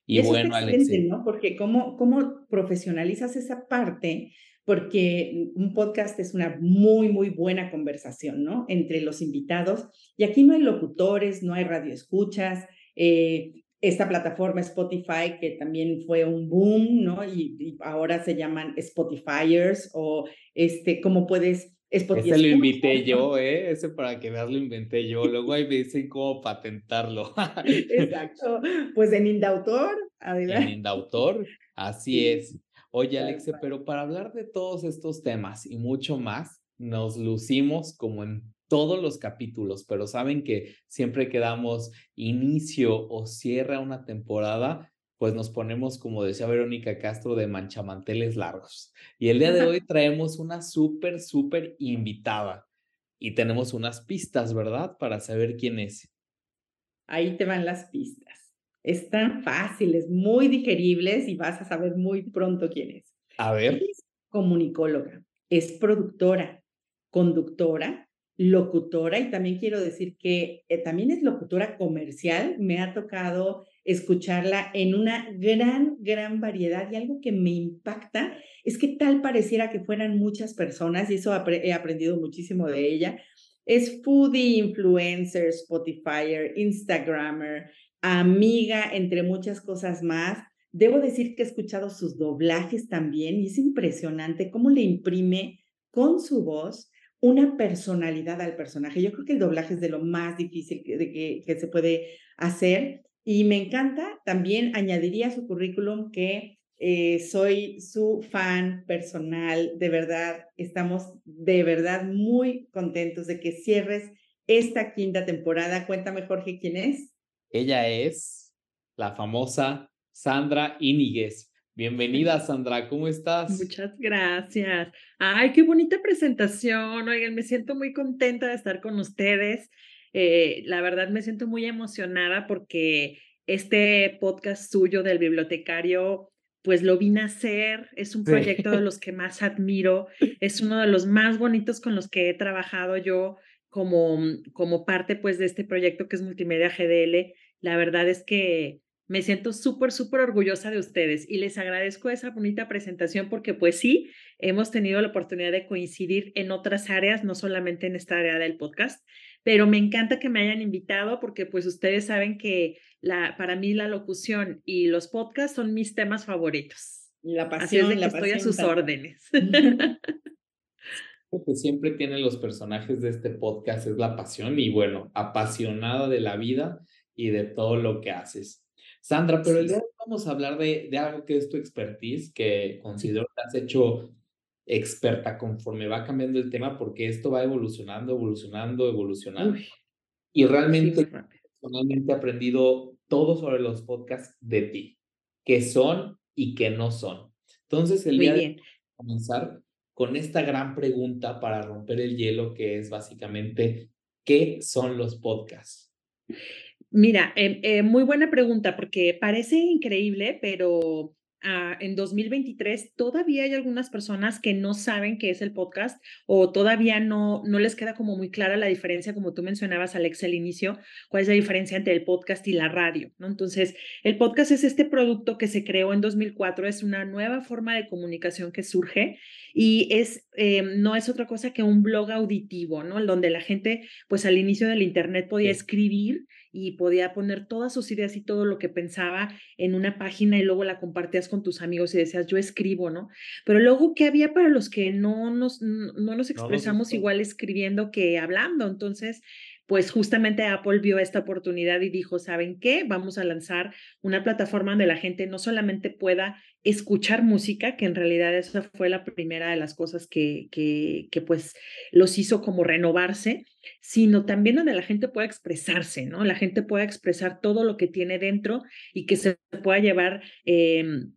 Y, 0.10 0.22
bueno, 0.24 0.56
Alex. 0.56 0.90
¿no? 1.08 1.24
Porque 1.24 1.56
cómo, 1.56 1.96
cómo 1.96 2.48
profesionalizas 2.50 3.36
esa 3.36 3.68
parte, 3.68 4.34
porque 4.66 5.52
un 5.54 5.76
podcast 5.76 6.20
es 6.20 6.34
una 6.34 6.58
muy, 6.60 7.10
muy 7.10 7.30
buena 7.30 7.70
conversación, 7.70 8.44
¿no? 8.44 8.66
Entre 8.70 9.02
los 9.02 9.22
invitados. 9.22 9.88
Y 10.18 10.24
aquí 10.24 10.42
no 10.42 10.56
hay 10.56 10.62
locutores, 10.62 11.44
no 11.44 11.54
hay 11.54 11.64
radioescuchas. 11.64 12.66
Eh, 12.96 13.62
esta 13.82 14.10
plataforma 14.10 14.62
Spotify, 14.62 15.38
que 15.40 15.58
también 15.60 16.02
fue 16.08 16.26
un 16.26 16.50
boom, 16.50 17.04
¿no? 17.04 17.24
Y, 17.24 17.56
y, 17.60 17.78
ahora 17.82 18.24
se 18.24 18.36
llaman 18.36 18.74
Spotifyers 18.78 19.92
o 19.94 20.28
este, 20.56 21.02
cómo 21.02 21.28
puedes 21.28 21.79
ese 21.90 22.38
lo 22.38 22.48
invité 22.48 23.04
yo, 23.06 23.38
¿eh? 23.38 23.72
Ese 23.72 23.90
para 23.90 24.20
que 24.20 24.30
veas 24.30 24.50
lo 24.50 24.58
inventé 24.58 25.08
yo. 25.08 25.26
Luego 25.26 25.54
ahí 25.54 25.68
me 25.68 25.76
dicen 25.76 26.08
cómo 26.08 26.42
patentarlo. 26.42 27.34
Exacto. 27.66 28.62
Pues 28.94 29.12
en 29.14 29.28
Indautor, 29.28 29.98
adelante. 30.20 30.64
En 30.64 30.78
Indautor, 30.78 31.46
así 31.76 32.28
es. 32.28 32.58
Oye, 32.92 33.20
Alexe, 33.20 33.54
pero 33.62 33.86
para 33.86 34.02
hablar 34.02 34.34
de 34.34 34.46
todos 34.46 34.84
estos 34.84 35.22
temas 35.22 35.66
y 35.66 35.78
mucho 35.78 36.18
más, 36.18 36.62
nos 36.78 37.18
lucimos 37.18 37.96
como 37.96 38.24
en 38.24 38.44
todos 38.68 39.02
los 39.02 39.18
capítulos, 39.18 39.84
pero 39.84 40.08
saben 40.08 40.44
que 40.44 40.76
siempre 40.88 41.28
que 41.28 41.40
damos 41.40 41.92
inicio 42.16 43.08
o 43.10 43.26
cierra 43.26 43.80
una 43.80 44.06
temporada, 44.06 44.89
pues 45.20 45.34
nos 45.34 45.50
ponemos, 45.50 46.00
como 46.00 46.24
decía 46.24 46.48
Verónica 46.48 46.98
Castro, 46.98 47.36
de 47.36 47.46
manchamanteles 47.46 48.38
largos. 48.38 48.94
Y 49.20 49.28
el 49.28 49.40
día 49.40 49.52
de 49.52 49.62
hoy 49.68 49.82
traemos 49.82 50.40
una 50.40 50.62
súper, 50.62 51.20
súper 51.20 51.76
invitada 51.78 52.66
y 53.20 53.36
tenemos 53.36 53.74
unas 53.74 54.02
pistas, 54.02 54.54
¿verdad? 54.54 54.98
Para 54.98 55.20
saber 55.20 55.58
quién 55.58 55.78
es. 55.78 56.10
Ahí 57.06 57.36
te 57.36 57.44
van 57.44 57.66
las 57.66 57.90
pistas. 57.90 58.56
Están 58.82 59.44
fáciles, 59.44 60.10
muy 60.10 60.48
digeribles 60.48 61.28
y 61.28 61.36
vas 61.36 61.62
a 61.62 61.66
saber 61.66 61.98
muy 61.98 62.30
pronto 62.30 62.70
quién 62.70 62.92
es. 62.92 63.14
A 63.38 63.52
ver. 63.52 63.84
Es 63.90 64.06
comunicóloga, 64.30 65.22
es 65.50 65.74
productora, 65.74 66.64
conductora, 67.10 68.10
locutora 68.38 69.20
y 69.20 69.30
también 69.32 69.58
quiero 69.58 69.82
decir 69.82 70.16
que 70.16 70.64
eh, 70.70 70.78
también 70.78 71.12
es 71.12 71.24
locutora 71.24 71.78
comercial. 71.78 72.56
Me 72.58 72.80
ha 72.80 72.94
tocado 72.94 73.66
escucharla 73.84 74.72
en 74.74 74.94
una 74.96 75.28
gran, 75.38 75.98
gran 76.00 76.40
variedad 76.40 76.92
y 76.92 76.96
algo 76.96 77.20
que 77.22 77.32
me 77.32 77.52
impacta 77.52 78.38
es 78.64 78.78
que 78.78 78.90
tal 78.98 79.22
pareciera 79.22 79.70
que 79.70 79.80
fueran 79.80 80.18
muchas 80.18 80.54
personas 80.54 81.10
y 81.10 81.16
eso 81.16 81.34
he 81.34 81.74
aprendido 81.74 82.18
muchísimo 82.18 82.68
de 82.68 82.88
ella. 82.88 83.20
Es 83.66 84.02
foodie, 84.04 84.58
influencer, 84.58 85.48
Spotifyer, 85.48 86.58
Instagrammer, 86.58 87.72
amiga, 88.02 88.92
entre 88.94 89.24
muchas 89.24 89.62
cosas 89.62 90.04
más. 90.04 90.40
Debo 90.72 91.00
decir 91.00 91.36
que 91.36 91.44
he 91.44 91.46
escuchado 91.46 91.90
sus 91.90 92.18
doblajes 92.18 92.90
también 92.90 93.40
y 93.40 93.48
es 93.48 93.58
impresionante 93.58 94.52
cómo 94.52 94.70
le 94.70 94.82
imprime 94.82 95.60
con 95.92 96.20
su 96.20 96.44
voz 96.44 96.92
una 97.22 97.58
personalidad 97.58 98.42
al 98.42 98.56
personaje. 98.56 99.02
Yo 99.02 99.12
creo 99.12 99.26
que 99.26 99.34
el 99.34 99.40
doblaje 99.40 99.74
es 99.74 99.82
de 99.82 99.90
lo 99.90 100.00
más 100.00 100.38
difícil 100.38 100.84
que, 100.84 101.44
se 101.60 101.68
puede 101.68 102.18
hacer 102.38 103.02
y 103.32 103.44
me 103.44 103.58
encanta, 103.58 104.20
también 104.26 104.76
añadiría 104.76 105.28
a 105.28 105.32
su 105.32 105.46
currículum 105.46 106.10
que 106.10 106.58
eh, 106.80 107.20
soy 107.20 107.80
su 107.80 108.26
fan 108.28 108.86
personal, 108.88 109.74
de 109.78 109.90
verdad, 109.90 110.48
estamos 110.58 111.14
de 111.26 111.62
verdad 111.62 112.06
muy 112.06 112.68
contentos 112.72 113.28
de 113.28 113.40
que 113.40 113.52
cierres 113.52 114.12
esta 114.48 114.96
quinta 114.96 115.26
temporada. 115.26 115.86
Cuéntame, 115.86 116.24
Jorge, 116.24 116.58
¿quién 116.58 116.76
es? 116.76 117.14
Ella 117.52 117.88
es 117.88 118.52
la 118.96 119.12
famosa 119.12 119.92
Sandra 120.12 120.76
Iniguez. 120.80 121.54
Bienvenida, 121.76 122.40
Sandra, 122.40 122.90
¿cómo 122.90 123.08
estás? 123.08 123.52
Muchas 123.52 123.96
gracias. 124.00 124.92
Ay, 125.20 125.52
qué 125.52 125.62
bonita 125.62 126.02
presentación. 126.02 127.08
Oigan, 127.08 127.36
me 127.36 127.44
siento 127.44 127.76
muy 127.76 127.94
contenta 127.94 128.48
de 128.48 128.56
estar 128.56 128.82
con 128.82 129.00
ustedes. 129.00 129.70
Eh, 130.14 130.64
la 130.66 130.82
verdad 130.82 131.10
me 131.10 131.22
siento 131.22 131.48
muy 131.48 131.66
emocionada 131.66 132.48
porque 132.48 133.20
este 133.48 134.18
podcast 134.20 134.72
suyo 134.72 135.04
del 135.04 135.18
bibliotecario, 135.18 136.32
pues 136.62 136.84
lo 136.84 136.98
vi 136.98 137.10
nacer, 137.10 137.90
es 137.96 138.16
un 138.16 138.24
proyecto 138.24 138.72
de 138.72 138.82
los 138.82 139.00
que 139.00 139.12
más 139.12 139.42
admiro, 139.42 140.08
es 140.40 140.62
uno 140.62 140.80
de 140.80 140.88
los 140.88 141.06
más 141.06 141.38
bonitos 141.38 141.82
con 141.82 141.96
los 141.96 142.10
que 142.10 142.30
he 142.30 142.34
trabajado 142.34 142.98
yo 142.98 143.38
como, 143.70 144.20
como 144.54 144.86
parte 144.86 145.16
pues 145.16 145.38
de 145.38 145.46
este 145.46 145.64
proyecto 145.64 146.08
que 146.08 146.16
es 146.16 146.22
Multimedia 146.22 146.70
GDL. 146.70 147.34
La 147.62 147.78
verdad 147.78 148.08
es 148.08 148.24
que 148.24 148.82
me 149.08 149.24
siento 149.24 149.54
súper, 149.54 149.92
súper 149.92 150.22
orgullosa 150.22 150.70
de 150.70 150.78
ustedes 150.78 151.28
y 151.28 151.40
les 151.40 151.58
agradezco 151.58 152.12
esa 152.12 152.30
bonita 152.30 152.68
presentación 152.68 153.28
porque 153.28 153.56
pues 153.56 153.80
sí, 153.80 154.12
hemos 154.38 154.70
tenido 154.70 155.02
la 155.02 155.08
oportunidad 155.08 155.52
de 155.52 155.66
coincidir 155.66 156.32
en 156.36 156.52
otras 156.52 156.92
áreas, 156.92 157.24
no 157.24 157.34
solamente 157.34 157.88
en 157.88 157.96
esta 157.96 158.20
área 158.20 158.38
del 158.38 158.58
podcast, 158.58 159.04
pero 159.44 159.68
me 159.68 159.78
encanta 159.78 160.20
que 160.20 160.30
me 160.30 160.42
hayan 160.42 160.62
invitado 160.62 161.20
porque 161.20 161.46
pues 161.46 161.66
ustedes 161.66 162.06
saben 162.06 162.38
que 162.38 162.78
la, 163.02 163.36
para 163.38 163.56
mí 163.56 163.74
la 163.74 163.88
locución 163.88 164.62
y 164.66 164.88
los 164.88 165.08
podcasts 165.08 165.56
son 165.56 165.74
mis 165.74 165.96
temas 165.96 166.26
favoritos. 166.26 167.12
La 167.22 167.50
pasión, 167.50 167.66
Así 167.66 167.78
es 167.78 167.90
de 167.90 167.98
que 167.98 168.06
estoy 168.06 168.32
a 168.32 168.40
sus 168.40 168.60
órdenes. 168.60 169.30
Lo 171.32 171.44
que 171.44 171.56
siempre 171.56 171.92
tienen 171.92 172.24
los 172.24 172.38
personajes 172.38 173.02
de 173.02 173.10
este 173.10 173.30
podcast 173.30 173.88
es 173.88 173.98
la 173.98 174.16
pasión 174.16 174.60
y 174.60 174.72
bueno, 174.72 175.12
apasionada 175.14 176.10
de 176.10 176.22
la 176.22 176.38
vida 176.38 176.84
y 177.16 177.30
de 177.30 177.44
todo 177.44 177.76
lo 177.76 178.02
que 178.02 178.10
haces. 178.12 178.66
Sandra, 179.02 179.42
pero 179.44 179.60
el 179.60 179.68
día 179.68 179.78
de 179.78 179.84
hoy 179.84 179.90
vamos 180.00 180.28
a 180.28 180.32
hablar 180.32 180.58
de, 180.58 180.88
de 180.90 180.98
algo 180.98 181.26
que 181.26 181.38
es 181.38 181.50
tu 181.50 181.58
expertise, 181.58 182.34
que 182.34 182.80
considero 182.82 183.28
que 183.28 183.42
has 183.46 183.54
hecho 183.54 184.12
experta 184.70 185.38
conforme 185.38 185.88
va 185.88 186.04
cambiando 186.04 186.40
el 186.40 186.52
tema, 186.52 186.78
porque 186.78 187.08
esto 187.08 187.32
va 187.32 187.44
evolucionando, 187.44 188.14
evolucionando, 188.14 188.88
evolucionando. 188.88 189.60
Y 190.32 190.46
realmente, 190.46 191.08
personalmente 191.60 192.12
he 192.12 192.16
aprendido 192.16 192.96
todo 193.08 193.36
sobre 193.36 193.60
los 193.60 193.82
podcasts 193.82 194.38
de 194.40 194.62
ti, 194.62 194.98
qué 195.44 195.62
son 195.64 196.20
y 196.36 196.54
qué 196.54 196.70
no 196.70 196.92
son. 196.92 197.34
Entonces, 197.64 198.06
el 198.06 198.20
día 198.20 198.34
de 198.34 198.62
comenzar 198.96 199.60
con 199.96 200.16
esta 200.16 200.44
gran 200.44 200.76
pregunta 200.76 201.40
para 201.40 201.64
romper 201.64 202.00
el 202.00 202.16
hielo, 202.16 202.54
que 202.54 202.78
es 202.78 202.92
básicamente, 202.92 203.90
¿qué 204.24 204.60
son 204.62 204.98
los 204.98 205.16
podcasts? 205.18 205.92
Mira, 206.92 207.34
eh, 207.36 207.60
eh, 207.64 207.82
muy 207.82 208.04
buena 208.04 208.30
pregunta, 208.30 208.76
porque 208.76 209.18
parece 209.20 209.58
increíble, 209.58 210.38
pero 210.40 211.16
Ah, 211.42 211.78
en 211.80 211.96
2023 211.96 212.96
todavía 212.96 213.46
hay 213.46 213.54
algunas 213.54 213.90
personas 213.90 214.42
que 214.42 214.54
no 214.54 214.74
saben 214.74 215.18
qué 215.18 215.30
es 215.30 215.42
el 215.42 215.54
podcast 215.54 216.04
o 216.26 216.52
todavía 216.52 217.00
no, 217.00 217.44
no 217.46 217.60
les 217.60 217.78
queda 217.78 217.94
como 217.96 218.18
muy 218.18 218.30
clara 218.30 218.58
la 218.58 218.66
diferencia, 218.66 219.14
como 219.14 219.34
tú 219.34 219.42
mencionabas, 219.42 219.96
Alex, 219.96 220.22
al 220.26 220.34
inicio, 220.34 220.80
cuál 221.08 221.22
es 221.22 221.30
la 221.30 221.36
diferencia 221.36 221.78
entre 221.78 221.94
el 221.94 222.04
podcast 222.04 222.46
y 222.46 222.52
la 222.52 222.68
radio, 222.68 223.14
¿no? 223.20 223.28
Entonces, 223.28 223.74
el 224.04 224.18
podcast 224.18 224.52
es 224.52 224.66
este 224.66 224.84
producto 224.84 225.38
que 225.38 225.48
se 225.48 225.64
creó 225.64 225.94
en 225.94 226.02
2004, 226.02 226.68
es 226.68 226.84
una 226.84 227.06
nueva 227.06 227.40
forma 227.40 227.74
de 227.74 227.88
comunicación 227.88 228.52
que 228.52 228.64
surge 228.64 229.18
y 229.54 229.88
es, 229.92 230.28
eh, 230.36 230.62
no 230.62 230.98
es 230.98 231.08
otra 231.08 231.26
cosa 231.26 231.54
que 231.54 231.64
un 231.64 231.84
blog 231.84 232.12
auditivo, 232.12 232.84
¿no? 232.84 233.04
Donde 233.06 233.30
la 233.30 233.40
gente, 233.40 233.88
pues 234.10 234.26
al 234.26 234.38
inicio 234.38 234.68
del 234.68 234.82
Internet 234.82 235.30
podía 235.30 235.52
escribir 235.52 236.26
y 236.52 236.72
podía 236.74 237.14
poner 237.14 237.46
todas 237.46 237.74
sus 237.74 237.92
ideas 237.92 238.16
y 238.16 238.22
todo 238.22 238.46
lo 238.46 238.58
que 238.58 238.70
pensaba 238.70 239.30
en 239.58 239.76
una 239.76 239.98
página 239.98 240.38
y 240.38 240.44
luego 240.44 240.64
la 240.64 240.80
compartías 240.80 241.30
con 241.30 241.44
tus 241.44 241.62
amigos 241.62 241.94
y 241.94 242.00
decías, 242.00 242.28
yo 242.28 242.38
escribo, 242.38 242.90
¿no? 242.90 243.10
Pero 243.46 243.60
luego, 243.60 243.94
¿qué 243.94 244.06
había 244.06 244.34
para 244.34 244.50
los 244.50 244.70
que 244.70 244.92
no 244.92 245.34
nos, 245.34 245.62
no 245.62 246.16
nos 246.16 246.30
expresamos 246.30 246.94
igual 246.94 247.20
escribiendo 247.22 247.92
que 247.92 248.18
hablando? 248.18 248.68
Entonces, 248.68 249.22
pues 249.70 249.92
justamente 249.92 250.48
Apple 250.48 250.80
vio 250.80 250.98
esta 250.98 251.20
oportunidad 251.20 251.80
y 251.82 251.90
dijo, 251.90 252.18
¿saben 252.18 252.60
qué? 252.60 252.86
Vamos 252.88 253.20
a 253.20 253.24
lanzar 253.24 253.76
una 254.02 254.24
plataforma 254.24 254.72
donde 254.72 254.88
la 254.88 254.98
gente 254.98 255.28
no 255.28 255.38
solamente 255.38 255.92
pueda 255.92 256.42
escuchar 256.64 257.24
música, 257.24 257.78
que 257.78 257.86
en 257.86 257.96
realidad 257.96 258.38
esa 258.38 258.64
fue 258.64 258.90
la 258.90 259.04
primera 259.04 259.50
de 259.50 259.56
las 259.56 259.76
cosas 259.76 260.08
que, 260.08 260.48
que, 260.52 261.08
que 261.12 261.22
pues 261.22 261.56
los 261.92 262.18
hizo 262.18 262.42
como 262.42 262.64
renovarse, 262.64 263.46
sino 263.82 264.26
también 264.26 264.58
donde 264.58 264.74
la 264.74 264.82
gente 264.82 265.08
pueda 265.08 265.26
expresarse, 265.26 266.06
¿no? 266.06 266.24
La 266.26 266.36
gente 266.36 266.62
pueda 266.62 266.84
expresar 266.84 267.40
todo 267.42 267.64
lo 267.64 267.78
que 267.78 267.88
tiene 267.88 268.20
dentro 268.20 268.62
y 268.94 269.06
que 269.06 269.16
se 269.16 269.38
pueda 269.64 269.80
llevar... 269.80 270.22
Em, 270.46 271.14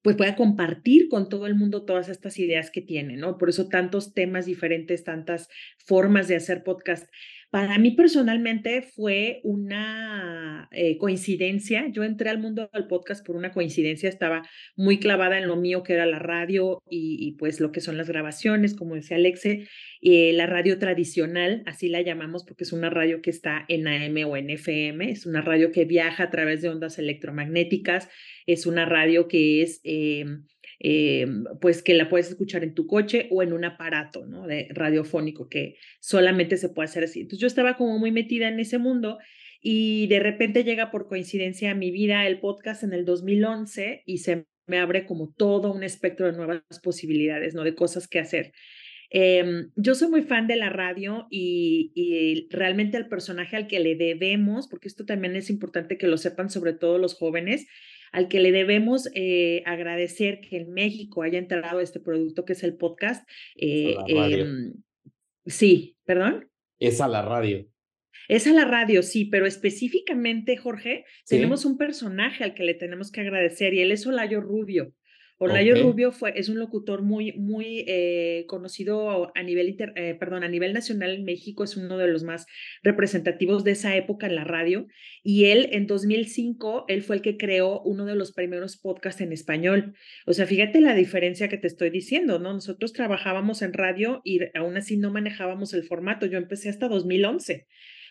pues 0.00 0.16
pueda 0.16 0.34
compartir 0.34 1.08
con 1.08 1.28
todo 1.28 1.46
el 1.46 1.54
mundo 1.54 1.84
todas 1.84 2.08
estas 2.08 2.38
ideas 2.38 2.70
que 2.70 2.82
tiene, 2.82 3.16
¿no? 3.16 3.38
Por 3.38 3.50
eso 3.50 3.68
tantos 3.68 4.14
temas 4.14 4.46
diferentes, 4.46 5.04
tantas 5.04 5.48
formas 5.78 6.26
de 6.28 6.36
hacer 6.36 6.64
podcast. 6.64 7.08
Para 7.52 7.76
mí 7.76 7.90
personalmente 7.90 8.80
fue 8.80 9.42
una 9.44 10.70
eh, 10.72 10.96
coincidencia. 10.96 11.86
Yo 11.92 12.02
entré 12.02 12.30
al 12.30 12.38
mundo 12.38 12.70
del 12.72 12.86
podcast 12.86 13.26
por 13.26 13.36
una 13.36 13.52
coincidencia. 13.52 14.08
Estaba 14.08 14.40
muy 14.74 14.98
clavada 14.98 15.36
en 15.36 15.48
lo 15.48 15.56
mío, 15.56 15.82
que 15.82 15.92
era 15.92 16.06
la 16.06 16.18
radio 16.18 16.82
y, 16.88 17.36
pues 17.38 17.60
lo 17.60 17.70
que 17.70 17.82
son 17.82 17.98
las 17.98 18.08
grabaciones, 18.08 18.74
como 18.74 18.94
decía 18.94 19.18
Alexe, 19.18 19.68
eh, 20.00 20.32
la 20.32 20.46
radio 20.46 20.78
tradicional, 20.78 21.62
así 21.66 21.90
la 21.90 22.00
llamamos 22.00 22.42
porque 22.46 22.64
es 22.64 22.72
una 22.72 22.88
radio 22.88 23.20
que 23.20 23.28
está 23.28 23.66
en 23.68 23.86
AM 23.86 24.26
o 24.26 24.38
en 24.38 24.48
FM. 24.48 25.10
Es 25.10 25.26
una 25.26 25.42
radio 25.42 25.72
que 25.72 25.84
viaja 25.84 26.24
a 26.24 26.30
través 26.30 26.62
de 26.62 26.70
ondas 26.70 26.98
electromagnéticas. 26.98 28.08
Es 28.46 28.64
una 28.64 28.86
radio 28.86 29.28
que 29.28 29.60
es... 29.60 29.82
Em, 29.84 30.46
eh, 30.84 31.28
pues 31.60 31.80
que 31.80 31.94
la 31.94 32.08
puedes 32.08 32.28
escuchar 32.28 32.64
en 32.64 32.74
tu 32.74 32.88
coche 32.88 33.28
o 33.30 33.44
en 33.44 33.52
un 33.52 33.64
aparato 33.64 34.26
¿no? 34.26 34.48
de 34.48 34.66
radiofónico 34.70 35.48
que 35.48 35.76
solamente 36.00 36.56
se 36.56 36.70
puede 36.70 36.86
hacer 36.88 37.04
así. 37.04 37.20
Entonces 37.20 37.38
yo 37.38 37.46
estaba 37.46 37.76
como 37.76 38.00
muy 38.00 38.10
metida 38.10 38.48
en 38.48 38.58
ese 38.58 38.78
mundo 38.78 39.18
y 39.60 40.08
de 40.08 40.18
repente 40.18 40.64
llega 40.64 40.90
por 40.90 41.06
coincidencia 41.06 41.70
a 41.70 41.76
mi 41.76 41.92
vida 41.92 42.26
el 42.26 42.40
podcast 42.40 42.82
en 42.82 42.94
el 42.94 43.04
2011 43.04 44.02
y 44.06 44.18
se 44.18 44.46
me 44.66 44.80
abre 44.80 45.06
como 45.06 45.32
todo 45.32 45.72
un 45.72 45.84
espectro 45.84 46.26
de 46.26 46.32
nuevas 46.32 46.62
posibilidades, 46.82 47.54
¿no? 47.54 47.62
De 47.62 47.76
cosas 47.76 48.08
que 48.08 48.18
hacer. 48.18 48.52
Em, 49.08 49.70
yo 49.76 49.94
soy 49.94 50.08
muy 50.08 50.22
fan 50.22 50.48
de 50.48 50.56
la 50.56 50.70
radio 50.70 51.28
y, 51.30 51.92
y, 51.94 52.48
realmente 52.50 52.96
el 52.96 53.08
personaje 53.08 53.56
al 53.56 53.68
que 53.68 53.78
le 53.78 53.94
debemos, 53.94 54.66
porque 54.66 54.88
esto 54.88 55.04
también 55.04 55.36
es 55.36 55.48
importante 55.48 55.96
que 55.96 56.08
lo 56.08 56.16
sepan 56.16 56.50
sobre 56.50 56.72
todo 56.72 56.98
los 56.98 57.14
jóvenes, 57.14 57.66
al 58.12 58.28
que 58.28 58.40
le 58.40 58.52
debemos 58.52 59.08
eh, 59.14 59.62
agradecer 59.66 60.40
que 60.40 60.58
en 60.58 60.72
México 60.72 61.22
haya 61.22 61.38
entrado 61.38 61.80
este 61.80 61.98
producto 61.98 62.44
que 62.44 62.52
es 62.52 62.62
el 62.62 62.76
podcast. 62.76 63.28
Eh, 63.56 63.96
em, 64.06 64.74
sí, 65.46 65.96
perdón. 66.04 66.48
Es 66.78 67.00
a 67.00 67.08
la 67.08 67.22
radio. 67.22 67.66
Es 68.28 68.46
a 68.46 68.52
la 68.52 68.64
radio, 68.64 69.02
sí, 69.02 69.24
pero 69.24 69.46
específicamente, 69.46 70.56
Jorge, 70.56 71.04
tenemos 71.26 71.64
un 71.64 71.76
personaje 71.76 72.44
al 72.44 72.54
que 72.54 72.62
le 72.62 72.74
tenemos 72.74 73.10
que 73.10 73.20
agradecer 73.20 73.74
y 73.74 73.80
él 73.80 73.90
es 73.90 74.06
Olayo 74.06 74.40
Rubio. 74.40 74.94
Olayo 75.42 75.82
Rubio 75.82 76.12
fue, 76.12 76.32
es 76.36 76.48
un 76.48 76.58
locutor 76.58 77.02
muy, 77.02 77.32
muy 77.32 77.84
eh, 77.88 78.44
conocido 78.46 79.32
a 79.36 79.42
nivel, 79.42 79.76
eh, 79.96 80.16
perdón, 80.18 80.44
a 80.44 80.48
nivel 80.48 80.72
nacional 80.72 81.10
en 81.10 81.24
México, 81.24 81.64
es 81.64 81.76
uno 81.76 81.98
de 81.98 82.06
los 82.06 82.22
más 82.22 82.46
representativos 82.82 83.64
de 83.64 83.72
esa 83.72 83.96
época 83.96 84.26
en 84.26 84.36
la 84.36 84.44
radio. 84.44 84.86
Y 85.22 85.46
él 85.46 85.68
en 85.72 85.86
2005, 85.86 86.84
él 86.88 87.02
fue 87.02 87.16
el 87.16 87.22
que 87.22 87.36
creó 87.36 87.80
uno 87.82 88.04
de 88.04 88.14
los 88.14 88.32
primeros 88.32 88.76
podcasts 88.76 89.20
en 89.20 89.32
español. 89.32 89.94
O 90.26 90.32
sea, 90.32 90.46
fíjate 90.46 90.80
la 90.80 90.94
diferencia 90.94 91.48
que 91.48 91.58
te 91.58 91.66
estoy 91.66 91.90
diciendo, 91.90 92.38
¿no? 92.38 92.52
Nosotros 92.52 92.92
trabajábamos 92.92 93.62
en 93.62 93.72
radio 93.72 94.22
y 94.24 94.40
aún 94.56 94.76
así 94.76 94.96
no 94.96 95.10
manejábamos 95.10 95.74
el 95.74 95.82
formato. 95.82 96.26
Yo 96.26 96.38
empecé 96.38 96.68
hasta 96.68 96.88
2011 96.88 97.66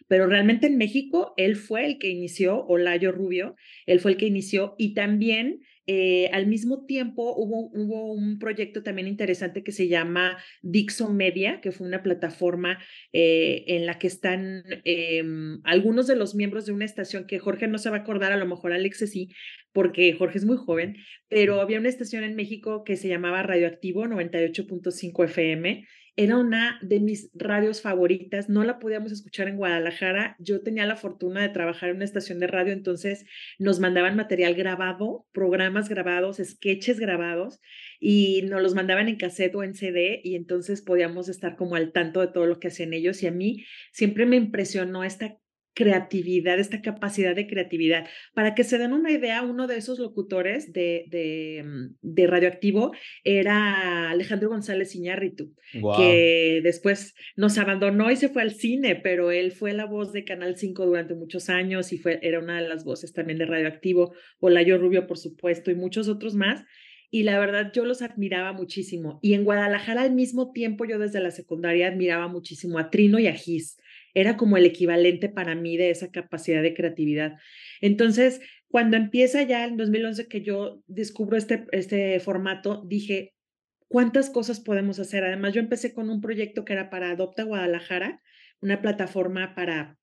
pero 0.08 0.28
realmente 0.28 0.68
en 0.68 0.78
México 0.78 1.34
él 1.38 1.56
fue 1.56 1.86
el 1.86 1.98
que 1.98 2.10
inició, 2.10 2.66
Olayo 2.66 3.12
Rubio, 3.12 3.56
él 3.86 4.00
fue 4.00 4.12
el 4.12 4.18
que 4.18 4.28
inició 4.28 4.76
y 4.78 4.94
también 4.94 5.62
eh, 5.88 6.30
al 6.32 6.46
mismo 6.46 6.86
tiempo 6.86 7.34
hubo, 7.36 7.70
hubo, 7.74 8.14
un 8.14 8.38
proyecto 8.38 8.84
también 8.84 9.08
interesante 9.08 9.64
que 9.64 9.72
se 9.72 9.88
llama 9.88 10.38
Dixon 10.62 11.18
Media, 11.18 11.60
que 11.60 11.72
fue 11.72 11.88
una 11.88 12.04
plataforma 12.04 12.78
eh, 13.12 13.64
en 13.68 13.88
la 13.88 13.98
que 13.98 14.08
están 14.08 14.64
em, 14.86 15.60
algunos 15.64 16.06
de 16.06 16.16
los 16.16 16.36
miembros 16.36 16.66
de 16.66 16.72
una 16.72 16.86
estación 16.86 17.26
que 17.26 17.40
Jorge 17.40 17.68
no 17.68 17.80
se 17.80 17.90
va 17.90 17.98
a 17.98 18.00
acordar, 18.02 18.32
a 18.32 18.38
lo 18.38 18.46
mejor 18.46 18.74
Alex 18.74 19.10
sí, 19.10 19.30
porque 19.74 20.14
Jorge 20.14 20.38
es 20.38 20.46
muy 20.46 20.58
joven, 20.58 20.98
pero 21.30 21.60
había 21.60 21.80
una 21.80 21.90
estación 21.90 22.24
en 22.24 22.36
México 22.36 22.84
que 22.84 22.96
se 22.96 23.08
llamaba 23.08 23.42
Radioactivo 23.42 24.06
98.5 24.06 25.26
FM 25.26 25.88
era 26.24 26.38
una 26.38 26.78
de 26.84 27.00
mis 27.00 27.32
radios 27.34 27.82
favoritas, 27.82 28.48
no 28.48 28.64
la 28.64 28.78
podíamos 28.78 29.12
escuchar 29.12 29.48
en 29.48 29.58
Guadalajara. 29.58 30.36
Yo 30.38 30.62
tenía 30.62 30.86
la 30.86 30.96
fortuna 30.96 31.42
de 31.42 31.50
trabajar 31.50 31.90
en 31.90 31.96
una 31.96 32.06
estación 32.06 32.38
de 32.38 32.46
radio, 32.46 32.74
entonces 32.74 33.26
nos 33.58 33.80
mandaban 33.80 34.16
material 34.16 34.54
grabado, 34.54 35.26
programas 35.32 35.90
grabados, 35.90 36.38
sketches 36.38 37.00
grabados 37.00 37.60
y 38.00 38.44
nos 38.44 38.62
los 38.62 38.76
mandaban 38.76 39.08
en 39.08 39.18
cassette 39.18 39.56
o 39.56 39.64
en 39.64 39.74
CD 39.74 40.22
y 40.24 40.36
entonces 40.36 40.84
podíamos 40.84 41.28
estar 41.28 41.56
como 41.56 41.76
al 41.76 41.92
tanto 41.92 42.22
de 42.22 42.28
todo 42.28 42.46
lo 42.46 42.60
que 42.60 42.68
hacían 42.68 42.94
ellos 42.94 43.24
y 43.24 43.28
a 43.28 43.32
mí 43.32 43.66
siempre 43.92 44.28
me 44.28 44.36
impresionó 44.36 45.04
esta 45.04 45.40
creatividad, 45.74 46.60
esta 46.60 46.82
capacidad 46.82 47.36
de 47.36 47.48
creatividad. 47.48 48.08
Para 48.34 48.56
que 48.56 48.64
se 48.64 48.78
den 48.78 48.94
una 48.94 49.12
idea, 49.12 49.42
uno 49.42 49.68
de 49.68 49.78
esos 49.78 50.00
locutores 50.00 50.74
de, 50.74 51.06
de, 51.10 51.64
mm, 51.66 51.96
de 52.02 52.28
Radioactivo 52.28 52.92
era 53.24 54.10
Alejandro 54.10 54.50
González 54.50 54.96
Iñárritu, 54.96 55.54
que 55.72 56.60
después 56.64 57.16
nos 57.36 57.58
abandonó 57.58 58.12
y 58.12 58.18
se 58.18 58.30
fue 58.30 58.42
al 58.42 58.52
cine, 58.52 58.96
pero 58.96 59.32
él 59.32 59.52
fue 59.52 59.74
la 59.74 59.86
voz 59.86 60.12
de 60.12 60.26
Canal 60.26 60.58
5 60.58 60.86
durante 60.86 61.16
muchos 61.16 61.50
años 61.50 61.94
y 61.94 61.98
fue, 61.98 62.20
era 62.22 62.40
una 62.40 62.62
de 62.62 62.68
las 62.68 62.84
voces 62.84 63.14
también 63.14 63.40
de 63.40 63.46
Radioactivo, 63.46 64.14
Olayo 64.40 64.78
Rubio, 64.78 65.08
por 65.08 65.18
supuesto, 65.18 65.72
y 65.72 65.76
muchos 65.76 66.08
otros 66.08 66.36
más. 66.36 66.64
Y 67.14 67.24
la 67.24 67.38
verdad, 67.40 67.72
yo 67.74 67.84
los 67.84 68.02
admiraba 68.02 68.54
muchísimo. 68.54 69.20
Y 69.22 69.34
en 69.34 69.44
Guadalajara, 69.44 70.04
al 70.04 70.14
mismo 70.14 70.54
tiempo, 70.54 70.86
yo 70.86 70.98
desde 70.98 71.20
la 71.20 71.32
secundaria 71.32 71.90
admiraba 71.90 72.30
muchísimo 72.30 72.80
a 72.80 72.90
Trino 72.90 73.20
y 73.20 73.28
a 73.28 73.34
Gis 73.34 73.78
era 74.14 74.38
como 74.38 74.58
el 74.58 74.66
equivalente 74.66 75.30
para 75.30 75.56
mí 75.56 75.78
de 75.78 75.90
esa 75.90 76.12
capacidad 76.12 76.62
de 76.62 76.74
creatividad. 76.74 77.38
Entonces, 77.82 78.42
cuando 78.68 78.98
empieza 78.98 79.44
ya 79.44 79.66
en 79.66 79.78
2011 79.78 80.28
que 80.28 80.42
yo 80.42 80.82
descubro 80.88 81.38
este, 81.38 81.66
este 81.72 82.20
formato, 82.20 82.84
dije, 82.88 83.34
¿cuántas 83.88 84.30
cosas 84.30 84.62
podemos 84.62 85.00
hacer? 85.00 85.24
Además, 85.24 85.54
yo 85.54 85.60
empecé 85.60 85.94
con 85.94 86.10
un 86.10 86.22
proyecto 86.22 86.64
que 86.64 86.74
era 86.74 86.90
para 86.90 87.12
Adopta 87.12 87.44
Guadalajara, 87.44 88.22
una 88.62 88.82
plataforma 88.82 89.56
para 89.56 89.98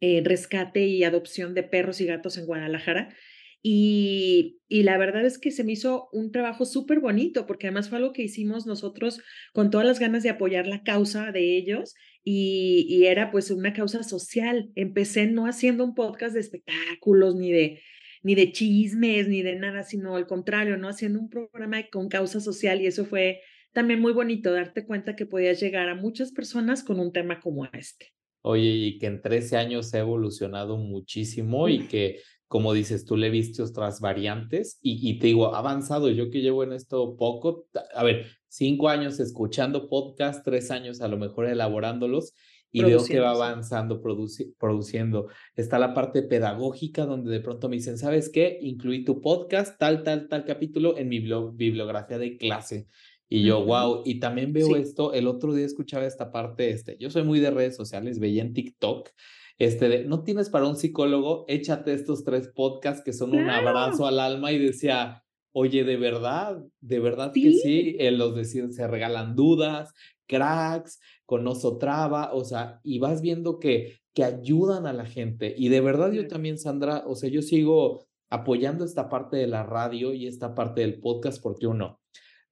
eh, 0.00 0.20
rescate 0.22 0.86
y 0.86 1.04
adopción 1.04 1.54
de 1.54 1.62
perros 1.62 2.00
y 2.02 2.06
gatos 2.06 2.36
en 2.36 2.44
Guadalajara. 2.46 3.14
Y, 3.62 4.60
y, 4.68 4.82
la 4.82 4.98
verdad 4.98 5.24
es 5.24 5.38
que 5.38 5.50
se 5.50 5.64
me 5.64 5.72
hizo 5.72 6.08
un 6.12 6.30
trabajo 6.30 6.66
súper 6.66 7.00
bonito, 7.00 7.46
porque 7.46 7.66
además 7.66 7.88
fue 7.88 7.98
algo 7.98 8.12
que 8.12 8.22
hicimos 8.22 8.66
nosotros 8.66 9.20
con 9.54 9.70
todas 9.70 9.86
las 9.86 9.98
ganas 9.98 10.22
de 10.22 10.28
apoyar 10.28 10.66
la 10.66 10.82
causa 10.82 11.32
de 11.32 11.56
ellos 11.56 11.94
y, 12.28 13.04
era 13.06 13.30
pues 13.30 13.52
una 13.52 13.72
causa 13.72 14.02
social. 14.02 14.70
Empecé 14.74 15.28
no 15.28 15.46
haciendo 15.46 15.84
un 15.84 15.94
podcast 15.94 16.34
de 16.34 16.40
espectáculos 16.40 17.36
ni 17.36 17.52
de, 17.52 17.80
ni 18.24 18.34
de 18.34 18.50
chismes, 18.50 19.28
ni 19.28 19.42
de 19.42 19.54
nada, 19.54 19.84
sino 19.84 20.16
al 20.16 20.26
contrario, 20.26 20.76
¿no? 20.76 20.88
Haciendo 20.88 21.20
un 21.20 21.30
programa 21.30 21.88
con 21.88 22.08
causa 22.08 22.40
social 22.40 22.80
y 22.82 22.86
eso 22.86 23.04
fue 23.04 23.42
también 23.72 24.00
muy 24.00 24.12
bonito, 24.12 24.52
darte 24.52 24.84
cuenta 24.84 25.14
que 25.14 25.26
podías 25.26 25.60
llegar 25.60 25.88
a 25.88 25.94
muchas 25.94 26.32
personas 26.32 26.82
con 26.82 26.98
un 26.98 27.12
tema 27.12 27.40
como 27.40 27.64
este. 27.66 28.12
Oye, 28.42 28.70
y 28.70 28.98
que 28.98 29.06
en 29.06 29.22
13 29.22 29.56
años 29.56 29.94
ha 29.94 30.00
evolucionado 30.00 30.78
muchísimo 30.78 31.68
y 31.68 31.86
que, 31.86 32.20
como 32.48 32.72
dices, 32.72 33.04
tú 33.04 33.16
le 33.16 33.30
viste 33.30 33.62
otras 33.62 34.00
variantes 34.00 34.80
y, 34.82 35.08
y 35.08 35.20
te 35.20 35.28
digo, 35.28 35.54
avanzado, 35.54 36.10
yo 36.10 36.30
que 36.30 36.40
llevo 36.40 36.64
en 36.64 36.72
esto 36.72 37.16
poco, 37.16 37.68
a 37.94 38.02
ver, 38.02 38.26
cinco 38.56 38.88
años 38.88 39.20
escuchando 39.20 39.86
podcast, 39.86 40.42
tres 40.42 40.70
años 40.70 41.02
a 41.02 41.08
lo 41.08 41.18
mejor 41.18 41.46
elaborándolos 41.46 42.32
y 42.72 42.82
veo 42.82 43.04
que 43.04 43.20
va 43.20 43.30
avanzando, 43.30 44.00
produciendo. 44.00 45.28
Está 45.54 45.78
la 45.78 45.92
parte 45.92 46.22
pedagógica 46.22 47.04
donde 47.04 47.30
de 47.30 47.40
pronto 47.40 47.68
me 47.68 47.76
dicen, 47.76 47.98
¿sabes 47.98 48.30
qué? 48.30 48.58
Incluí 48.62 49.04
tu 49.04 49.20
podcast, 49.20 49.78
tal, 49.78 50.02
tal, 50.02 50.28
tal 50.28 50.44
capítulo 50.44 50.96
en 50.96 51.08
mi 51.10 51.20
bibliografía 51.20 52.18
de 52.18 52.38
clase. 52.38 52.88
Y 53.28 53.42
yo, 53.42 53.62
wow, 53.62 54.02
y 54.06 54.20
también 54.20 54.54
veo 54.54 54.76
esto, 54.76 55.12
el 55.12 55.26
otro 55.26 55.52
día 55.52 55.66
escuchaba 55.66 56.06
esta 56.06 56.30
parte, 56.30 56.70
este, 56.70 56.96
yo 56.98 57.10
soy 57.10 57.24
muy 57.24 57.40
de 57.40 57.50
redes 57.50 57.76
sociales, 57.76 58.20
veía 58.20 58.40
en 58.40 58.54
TikTok, 58.54 59.10
este, 59.58 59.88
de, 59.88 60.04
no 60.04 60.22
tienes 60.22 60.48
para 60.48 60.66
un 60.66 60.76
psicólogo, 60.76 61.44
échate 61.48 61.92
estos 61.92 62.22
tres 62.24 62.48
podcasts 62.54 63.02
que 63.04 63.12
son 63.12 63.34
un 63.34 63.50
abrazo 63.50 64.06
al 64.06 64.20
alma 64.20 64.52
y 64.52 64.58
decía, 64.58 65.25
oye, 65.58 65.84
de 65.84 65.96
verdad, 65.96 66.62
de 66.82 67.00
verdad 67.00 67.32
que 67.32 67.50
sí, 67.54 67.96
eh, 67.98 68.10
los 68.10 68.36
deciden, 68.36 68.74
se 68.74 68.86
regalan 68.86 69.34
dudas, 69.34 69.94
cracks, 70.26 71.00
con 71.24 71.48
Oso 71.48 71.78
Traba, 71.78 72.34
o 72.34 72.44
sea, 72.44 72.78
y 72.84 72.98
vas 72.98 73.22
viendo 73.22 73.58
que, 73.58 74.00
que 74.12 74.22
ayudan 74.22 74.86
a 74.86 74.92
la 74.92 75.06
gente. 75.06 75.54
Y 75.56 75.70
de 75.70 75.80
verdad 75.80 76.12
yo 76.12 76.28
también, 76.28 76.58
Sandra, 76.58 77.04
o 77.06 77.16
sea, 77.16 77.30
yo 77.30 77.40
sigo 77.40 78.06
apoyando 78.28 78.84
esta 78.84 79.08
parte 79.08 79.38
de 79.38 79.46
la 79.46 79.62
radio 79.62 80.12
y 80.12 80.26
esta 80.26 80.54
parte 80.54 80.82
del 80.82 81.00
podcast 81.00 81.42
porque 81.42 81.66
uno, 81.66 82.02